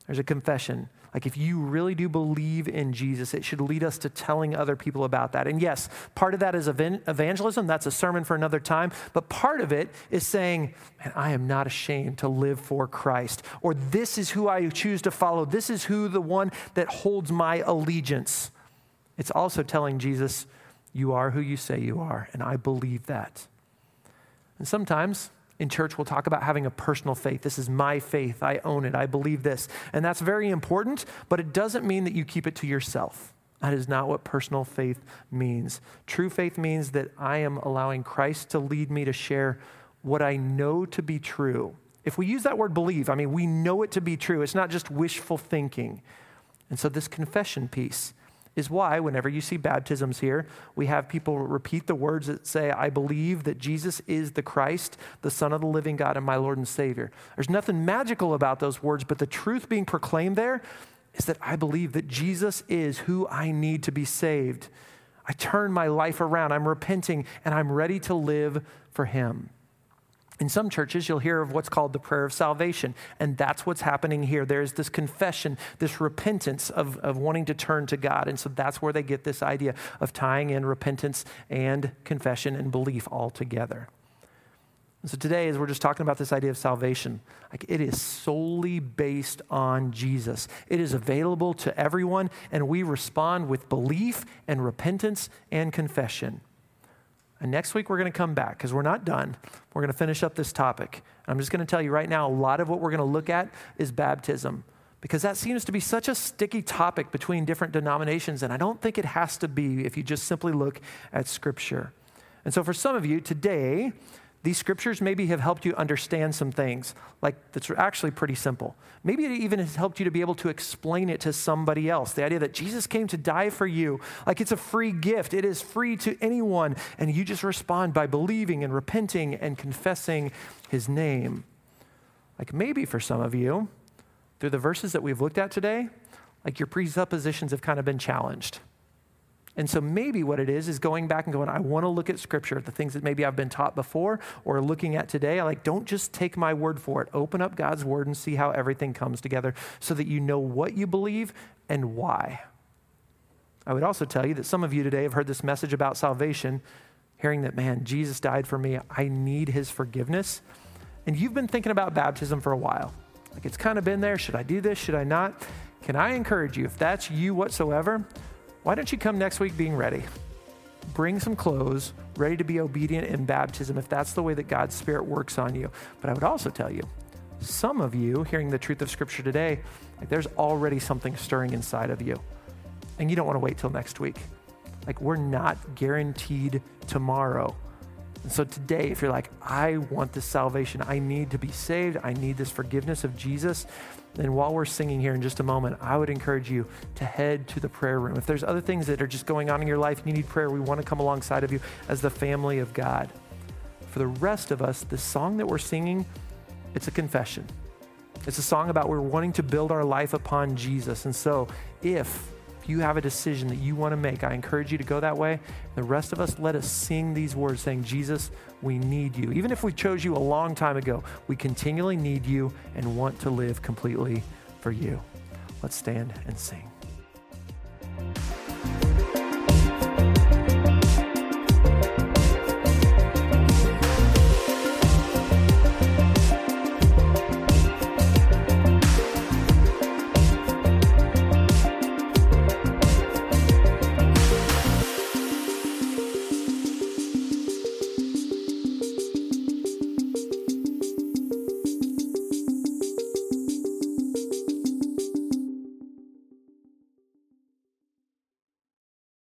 There's 0.06 0.18
a 0.18 0.24
confession. 0.24 0.88
Like, 1.12 1.26
if 1.26 1.36
you 1.36 1.60
really 1.60 1.94
do 1.94 2.08
believe 2.08 2.68
in 2.68 2.94
Jesus, 2.94 3.34
it 3.34 3.44
should 3.44 3.60
lead 3.60 3.84
us 3.84 3.98
to 3.98 4.08
telling 4.08 4.56
other 4.56 4.74
people 4.74 5.04
about 5.04 5.32
that. 5.32 5.46
And 5.46 5.60
yes, 5.60 5.90
part 6.14 6.32
of 6.32 6.40
that 6.40 6.54
is 6.54 6.68
evangelism. 6.68 7.66
That's 7.66 7.84
a 7.84 7.90
sermon 7.90 8.24
for 8.24 8.34
another 8.34 8.58
time. 8.58 8.92
But 9.12 9.28
part 9.28 9.60
of 9.60 9.72
it 9.72 9.90
is 10.10 10.26
saying, 10.26 10.72
man, 11.04 11.12
I 11.14 11.32
am 11.32 11.46
not 11.46 11.66
ashamed 11.66 12.16
to 12.18 12.28
live 12.28 12.58
for 12.58 12.88
Christ. 12.88 13.42
Or 13.60 13.74
this 13.74 14.16
is 14.16 14.30
who 14.30 14.48
I 14.48 14.66
choose 14.70 15.02
to 15.02 15.10
follow. 15.10 15.44
This 15.44 15.68
is 15.68 15.84
who 15.84 16.08
the 16.08 16.22
one 16.22 16.50
that 16.72 16.88
holds 16.88 17.30
my 17.30 17.56
allegiance. 17.58 18.50
It's 19.18 19.30
also 19.30 19.62
telling 19.62 19.98
Jesus, 19.98 20.46
you 20.94 21.12
are 21.12 21.32
who 21.32 21.40
you 21.40 21.58
say 21.58 21.78
you 21.78 22.00
are. 22.00 22.30
And 22.32 22.42
I 22.42 22.56
believe 22.56 23.04
that. 23.04 23.46
And 24.58 24.66
sometimes 24.66 25.30
in 25.58 25.68
church, 25.68 25.96
we'll 25.96 26.04
talk 26.04 26.26
about 26.26 26.42
having 26.42 26.66
a 26.66 26.70
personal 26.70 27.14
faith. 27.14 27.42
This 27.42 27.58
is 27.58 27.68
my 27.68 28.00
faith. 28.00 28.42
I 28.42 28.60
own 28.64 28.84
it. 28.84 28.94
I 28.94 29.06
believe 29.06 29.42
this. 29.42 29.68
And 29.92 30.04
that's 30.04 30.20
very 30.20 30.48
important, 30.48 31.04
but 31.28 31.40
it 31.40 31.52
doesn't 31.52 31.86
mean 31.86 32.04
that 32.04 32.14
you 32.14 32.24
keep 32.24 32.46
it 32.46 32.54
to 32.56 32.66
yourself. 32.66 33.32
That 33.60 33.74
is 33.74 33.88
not 33.88 34.08
what 34.08 34.24
personal 34.24 34.64
faith 34.64 35.04
means. 35.30 35.80
True 36.06 36.28
faith 36.28 36.58
means 36.58 36.90
that 36.92 37.12
I 37.16 37.38
am 37.38 37.58
allowing 37.58 38.02
Christ 38.02 38.50
to 38.50 38.58
lead 38.58 38.90
me 38.90 39.04
to 39.04 39.12
share 39.12 39.60
what 40.02 40.20
I 40.20 40.36
know 40.36 40.84
to 40.86 41.00
be 41.00 41.20
true. 41.20 41.76
If 42.04 42.18
we 42.18 42.26
use 42.26 42.42
that 42.42 42.58
word 42.58 42.74
believe, 42.74 43.08
I 43.08 43.14
mean, 43.14 43.32
we 43.32 43.46
know 43.46 43.82
it 43.82 43.92
to 43.92 44.00
be 44.00 44.16
true. 44.16 44.42
It's 44.42 44.56
not 44.56 44.70
just 44.70 44.90
wishful 44.90 45.38
thinking. 45.38 46.02
And 46.68 46.78
so, 46.78 46.88
this 46.88 47.06
confession 47.06 47.68
piece 47.68 48.14
is 48.54 48.68
why, 48.68 49.00
whenever 49.00 49.28
you 49.28 49.40
see 49.40 49.56
baptisms 49.56 50.20
here, 50.20 50.46
we 50.76 50.86
have 50.86 51.08
people 51.08 51.38
repeat 51.38 51.86
the 51.86 51.94
words 51.94 52.26
that 52.26 52.46
say, 52.46 52.70
I 52.70 52.90
believe 52.90 53.44
that 53.44 53.58
Jesus 53.58 54.00
is 54.06 54.32
the 54.32 54.42
Christ, 54.42 54.96
the 55.22 55.30
Son 55.30 55.52
of 55.52 55.62
the 55.62 55.66
living 55.66 55.96
God, 55.96 56.16
and 56.16 56.26
my 56.26 56.36
Lord 56.36 56.58
and 56.58 56.68
Savior. 56.68 57.10
There's 57.36 57.48
nothing 57.48 57.84
magical 57.84 58.34
about 58.34 58.60
those 58.60 58.82
words, 58.82 59.04
but 59.04 59.18
the 59.18 59.26
truth 59.26 59.68
being 59.68 59.84
proclaimed 59.84 60.36
there 60.36 60.60
is 61.14 61.24
that 61.24 61.38
I 61.40 61.56
believe 61.56 61.92
that 61.92 62.08
Jesus 62.08 62.62
is 62.68 62.98
who 62.98 63.26
I 63.28 63.52
need 63.52 63.82
to 63.84 63.92
be 63.92 64.04
saved. 64.04 64.68
I 65.26 65.32
turn 65.32 65.72
my 65.72 65.86
life 65.86 66.20
around. 66.20 66.52
I'm 66.52 66.68
repenting 66.68 67.26
and 67.44 67.54
I'm 67.54 67.70
ready 67.70 68.00
to 68.00 68.14
live 68.14 68.64
for 68.90 69.04
Him. 69.04 69.50
In 70.40 70.48
some 70.48 70.70
churches, 70.70 71.08
you'll 71.08 71.18
hear 71.18 71.40
of 71.40 71.52
what's 71.52 71.68
called 71.68 71.92
the 71.92 71.98
prayer 71.98 72.24
of 72.24 72.32
salvation, 72.32 72.94
and 73.20 73.36
that's 73.36 73.66
what's 73.66 73.82
happening 73.82 74.22
here. 74.24 74.44
There's 74.44 74.72
this 74.72 74.88
confession, 74.88 75.58
this 75.78 76.00
repentance 76.00 76.70
of, 76.70 76.96
of 76.98 77.16
wanting 77.16 77.44
to 77.46 77.54
turn 77.54 77.86
to 77.88 77.96
God. 77.96 78.28
And 78.28 78.38
so 78.38 78.48
that's 78.48 78.80
where 78.80 78.92
they 78.92 79.02
get 79.02 79.24
this 79.24 79.42
idea 79.42 79.74
of 80.00 80.12
tying 80.12 80.50
in 80.50 80.64
repentance 80.64 81.24
and 81.50 81.92
confession 82.04 82.56
and 82.56 82.72
belief 82.72 83.06
all 83.10 83.30
together. 83.30 83.88
And 85.02 85.10
so 85.10 85.16
today, 85.16 85.48
as 85.48 85.58
we're 85.58 85.66
just 85.66 85.82
talking 85.82 86.02
about 86.04 86.16
this 86.16 86.32
idea 86.32 86.50
of 86.50 86.56
salvation, 86.56 87.20
like 87.50 87.64
it 87.68 87.80
is 87.80 88.00
solely 88.00 88.78
based 88.78 89.42
on 89.50 89.90
Jesus. 89.90 90.46
It 90.68 90.78
is 90.78 90.94
available 90.94 91.54
to 91.54 91.76
everyone, 91.78 92.30
and 92.52 92.68
we 92.68 92.84
respond 92.84 93.48
with 93.48 93.68
belief 93.68 94.24
and 94.46 94.64
repentance 94.64 95.28
and 95.50 95.72
confession. 95.72 96.40
And 97.42 97.50
next 97.50 97.74
week, 97.74 97.90
we're 97.90 97.98
going 97.98 98.10
to 98.10 98.16
come 98.16 98.34
back 98.34 98.56
because 98.56 98.72
we're 98.72 98.82
not 98.82 99.04
done. 99.04 99.36
We're 99.74 99.82
going 99.82 99.92
to 99.92 99.98
finish 99.98 100.22
up 100.22 100.36
this 100.36 100.52
topic. 100.52 101.02
I'm 101.26 101.38
just 101.38 101.50
going 101.50 101.58
to 101.58 101.66
tell 101.66 101.82
you 101.82 101.90
right 101.90 102.08
now 102.08 102.28
a 102.28 102.30
lot 102.30 102.60
of 102.60 102.68
what 102.68 102.78
we're 102.78 102.90
going 102.90 102.98
to 102.98 103.04
look 103.04 103.28
at 103.28 103.50
is 103.78 103.90
baptism 103.90 104.62
because 105.00 105.22
that 105.22 105.36
seems 105.36 105.64
to 105.64 105.72
be 105.72 105.80
such 105.80 106.06
a 106.06 106.14
sticky 106.14 106.62
topic 106.62 107.10
between 107.10 107.44
different 107.44 107.72
denominations, 107.72 108.44
and 108.44 108.52
I 108.52 108.56
don't 108.56 108.80
think 108.80 108.96
it 108.96 109.04
has 109.04 109.36
to 109.38 109.48
be 109.48 109.84
if 109.84 109.96
you 109.96 110.04
just 110.04 110.24
simply 110.24 110.52
look 110.52 110.80
at 111.12 111.26
Scripture. 111.26 111.92
And 112.44 112.54
so, 112.54 112.62
for 112.62 112.72
some 112.72 112.94
of 112.94 113.04
you 113.04 113.20
today, 113.20 113.92
these 114.44 114.58
scriptures 114.58 115.00
maybe 115.00 115.26
have 115.26 115.40
helped 115.40 115.64
you 115.64 115.74
understand 115.76 116.34
some 116.34 116.50
things, 116.50 116.94
like 117.20 117.52
that's 117.52 117.70
actually 117.70 118.10
pretty 118.10 118.34
simple. 118.34 118.74
Maybe 119.04 119.24
it 119.24 119.30
even 119.30 119.60
has 119.60 119.76
helped 119.76 120.00
you 120.00 120.04
to 120.04 120.10
be 120.10 120.20
able 120.20 120.34
to 120.36 120.48
explain 120.48 121.08
it 121.08 121.20
to 121.20 121.32
somebody 121.32 121.88
else. 121.88 122.12
The 122.12 122.24
idea 122.24 122.40
that 122.40 122.52
Jesus 122.52 122.88
came 122.88 123.06
to 123.08 123.16
die 123.16 123.50
for 123.50 123.66
you, 123.66 124.00
like 124.26 124.40
it's 124.40 124.50
a 124.50 124.56
free 124.56 124.90
gift, 124.90 125.32
it 125.32 125.44
is 125.44 125.62
free 125.62 125.96
to 125.98 126.16
anyone, 126.20 126.74
and 126.98 127.14
you 127.14 127.24
just 127.24 127.44
respond 127.44 127.94
by 127.94 128.06
believing 128.08 128.64
and 128.64 128.74
repenting 128.74 129.36
and 129.36 129.56
confessing 129.56 130.32
his 130.68 130.88
name. 130.88 131.44
Like 132.38 132.52
maybe 132.52 132.84
for 132.84 132.98
some 132.98 133.20
of 133.20 133.36
you, 133.36 133.68
through 134.40 134.50
the 134.50 134.58
verses 134.58 134.90
that 134.90 135.04
we've 135.04 135.20
looked 135.20 135.38
at 135.38 135.52
today, 135.52 135.88
like 136.44 136.58
your 136.58 136.66
presuppositions 136.66 137.52
have 137.52 137.62
kind 137.62 137.78
of 137.78 137.84
been 137.84 137.98
challenged. 137.98 138.58
And 139.56 139.68
so 139.68 139.82
maybe 139.82 140.22
what 140.22 140.40
it 140.40 140.48
is 140.48 140.66
is 140.66 140.78
going 140.78 141.08
back 141.08 141.26
and 141.26 141.32
going, 141.32 141.48
I 141.50 141.58
want 141.58 141.84
to 141.84 141.88
look 141.88 142.08
at 142.08 142.18
scripture, 142.18 142.58
the 142.60 142.70
things 142.70 142.94
that 142.94 143.02
maybe 143.02 143.24
I've 143.24 143.36
been 143.36 143.50
taught 143.50 143.74
before 143.74 144.18
or 144.44 144.62
looking 144.62 144.96
at 144.96 145.08
today. 145.08 145.40
I 145.40 145.44
like, 145.44 145.62
don't 145.62 145.84
just 145.84 146.14
take 146.14 146.38
my 146.38 146.54
word 146.54 146.80
for 146.80 147.02
it. 147.02 147.08
Open 147.12 147.42
up 147.42 147.54
God's 147.54 147.84
word 147.84 148.06
and 148.06 148.16
see 148.16 148.36
how 148.36 148.50
everything 148.50 148.94
comes 148.94 149.20
together 149.20 149.54
so 149.78 149.92
that 149.94 150.06
you 150.06 150.20
know 150.20 150.38
what 150.38 150.74
you 150.74 150.86
believe 150.86 151.34
and 151.68 151.94
why. 151.94 152.40
I 153.66 153.74
would 153.74 153.82
also 153.82 154.06
tell 154.06 154.26
you 154.26 154.34
that 154.34 154.46
some 154.46 154.64
of 154.64 154.72
you 154.72 154.82
today 154.82 155.02
have 155.02 155.12
heard 155.12 155.26
this 155.26 155.44
message 155.44 155.74
about 155.74 155.98
salvation, 155.98 156.62
hearing 157.18 157.42
that, 157.42 157.54
man, 157.54 157.84
Jesus 157.84 158.20
died 158.20 158.46
for 158.46 158.58
me. 158.58 158.78
I 158.90 159.08
need 159.08 159.50
his 159.50 159.70
forgiveness. 159.70 160.40
And 161.06 161.14
you've 161.14 161.34
been 161.34 161.46
thinking 161.46 161.72
about 161.72 161.92
baptism 161.94 162.40
for 162.40 162.52
a 162.52 162.56
while. 162.56 162.94
Like 163.34 163.44
it's 163.44 163.58
kind 163.58 163.78
of 163.78 163.84
been 163.84 164.00
there. 164.00 164.16
Should 164.16 164.34
I 164.34 164.42
do 164.42 164.62
this? 164.62 164.78
Should 164.78 164.94
I 164.94 165.04
not? 165.04 165.46
Can 165.82 165.94
I 165.94 166.14
encourage 166.14 166.56
you, 166.56 166.64
if 166.64 166.78
that's 166.78 167.10
you 167.10 167.34
whatsoever, 167.34 168.06
why 168.62 168.74
don't 168.74 168.90
you 168.92 168.98
come 168.98 169.18
next 169.18 169.40
week 169.40 169.56
being 169.56 169.74
ready? 169.74 170.02
Bring 170.94 171.18
some 171.20 171.36
clothes, 171.36 171.92
ready 172.16 172.36
to 172.36 172.44
be 172.44 172.60
obedient 172.60 173.06
in 173.06 173.24
baptism 173.24 173.78
if 173.78 173.88
that's 173.88 174.12
the 174.12 174.22
way 174.22 174.34
that 174.34 174.44
God's 174.44 174.74
Spirit 174.74 175.04
works 175.04 175.38
on 175.38 175.54
you. 175.54 175.70
But 176.00 176.10
I 176.10 176.12
would 176.12 176.24
also 176.24 176.50
tell 176.50 176.70
you, 176.70 176.82
some 177.40 177.80
of 177.80 177.94
you 177.94 178.22
hearing 178.24 178.50
the 178.50 178.58
truth 178.58 178.82
of 178.82 178.90
Scripture 178.90 179.22
today, 179.22 179.60
like 179.98 180.08
there's 180.08 180.26
already 180.38 180.78
something 180.78 181.16
stirring 181.16 181.52
inside 181.52 181.90
of 181.90 182.00
you. 182.02 182.20
And 182.98 183.10
you 183.10 183.16
don't 183.16 183.26
want 183.26 183.36
to 183.36 183.40
wait 183.40 183.58
till 183.58 183.70
next 183.70 184.00
week. 184.00 184.16
Like 184.86 185.00
we're 185.00 185.16
not 185.16 185.74
guaranteed 185.74 186.62
tomorrow. 186.86 187.56
And 188.22 188.30
so 188.30 188.44
today, 188.44 188.90
if 188.90 189.02
you're 189.02 189.10
like, 189.10 189.30
I 189.42 189.78
want 189.78 190.12
this 190.12 190.24
salvation, 190.24 190.82
I 190.86 190.98
need 190.98 191.30
to 191.32 191.38
be 191.38 191.48
saved, 191.48 191.98
I 192.02 192.12
need 192.12 192.36
this 192.36 192.50
forgiveness 192.50 193.02
of 193.02 193.16
Jesus, 193.16 193.66
then 194.14 194.34
while 194.34 194.52
we're 194.52 194.64
singing 194.64 195.00
here 195.00 195.14
in 195.14 195.22
just 195.22 195.40
a 195.40 195.42
moment, 195.42 195.78
I 195.80 195.96
would 195.96 196.10
encourage 196.10 196.50
you 196.50 196.66
to 196.96 197.04
head 197.04 197.48
to 197.48 197.60
the 197.60 197.68
prayer 197.68 197.98
room. 197.98 198.16
If 198.16 198.26
there's 198.26 198.44
other 198.44 198.60
things 198.60 198.86
that 198.86 199.00
are 199.00 199.06
just 199.06 199.26
going 199.26 199.50
on 199.50 199.62
in 199.62 199.66
your 199.66 199.78
life 199.78 199.98
and 199.98 200.06
you 200.06 200.12
need 200.12 200.28
prayer, 200.28 200.50
we 200.50 200.60
want 200.60 200.80
to 200.80 200.86
come 200.86 201.00
alongside 201.00 201.44
of 201.44 201.52
you 201.52 201.60
as 201.88 202.00
the 202.00 202.10
family 202.10 202.58
of 202.58 202.72
God. 202.74 203.10
For 203.88 203.98
the 203.98 204.06
rest 204.06 204.50
of 204.50 204.62
us, 204.62 204.84
the 204.84 204.98
song 204.98 205.38
that 205.38 205.46
we're 205.46 205.58
singing, 205.58 206.06
it's 206.74 206.88
a 206.88 206.90
confession. 206.90 207.46
It's 208.26 208.38
a 208.38 208.42
song 208.42 208.70
about 208.70 208.88
we're 208.88 209.00
wanting 209.00 209.32
to 209.34 209.42
build 209.42 209.72
our 209.72 209.84
life 209.84 210.14
upon 210.14 210.56
Jesus. 210.56 211.06
And 211.06 211.16
so 211.16 211.48
if 211.82 212.31
if 212.62 212.68
you 212.68 212.78
have 212.78 212.96
a 212.96 213.00
decision 213.00 213.48
that 213.48 213.56
you 213.56 213.74
want 213.74 213.90
to 213.92 213.96
make, 213.96 214.22
I 214.22 214.34
encourage 214.34 214.70
you 214.70 214.78
to 214.78 214.84
go 214.84 215.00
that 215.00 215.16
way. 215.16 215.40
The 215.74 215.82
rest 215.82 216.12
of 216.12 216.20
us, 216.20 216.38
let 216.38 216.54
us 216.54 216.70
sing 216.70 217.12
these 217.12 217.34
words 217.34 217.60
saying, 217.60 217.82
Jesus, 217.82 218.30
we 218.62 218.78
need 218.78 219.16
you. 219.16 219.32
Even 219.32 219.50
if 219.50 219.64
we 219.64 219.72
chose 219.72 220.04
you 220.04 220.14
a 220.14 220.18
long 220.18 220.54
time 220.54 220.76
ago, 220.76 221.02
we 221.26 221.34
continually 221.34 221.96
need 221.96 222.24
you 222.24 222.52
and 222.76 222.96
want 222.96 223.18
to 223.20 223.30
live 223.30 223.62
completely 223.62 224.22
for 224.60 224.70
you. 224.70 225.00
Let's 225.60 225.74
stand 225.74 226.14
and 226.26 226.38
sing. 226.38 226.71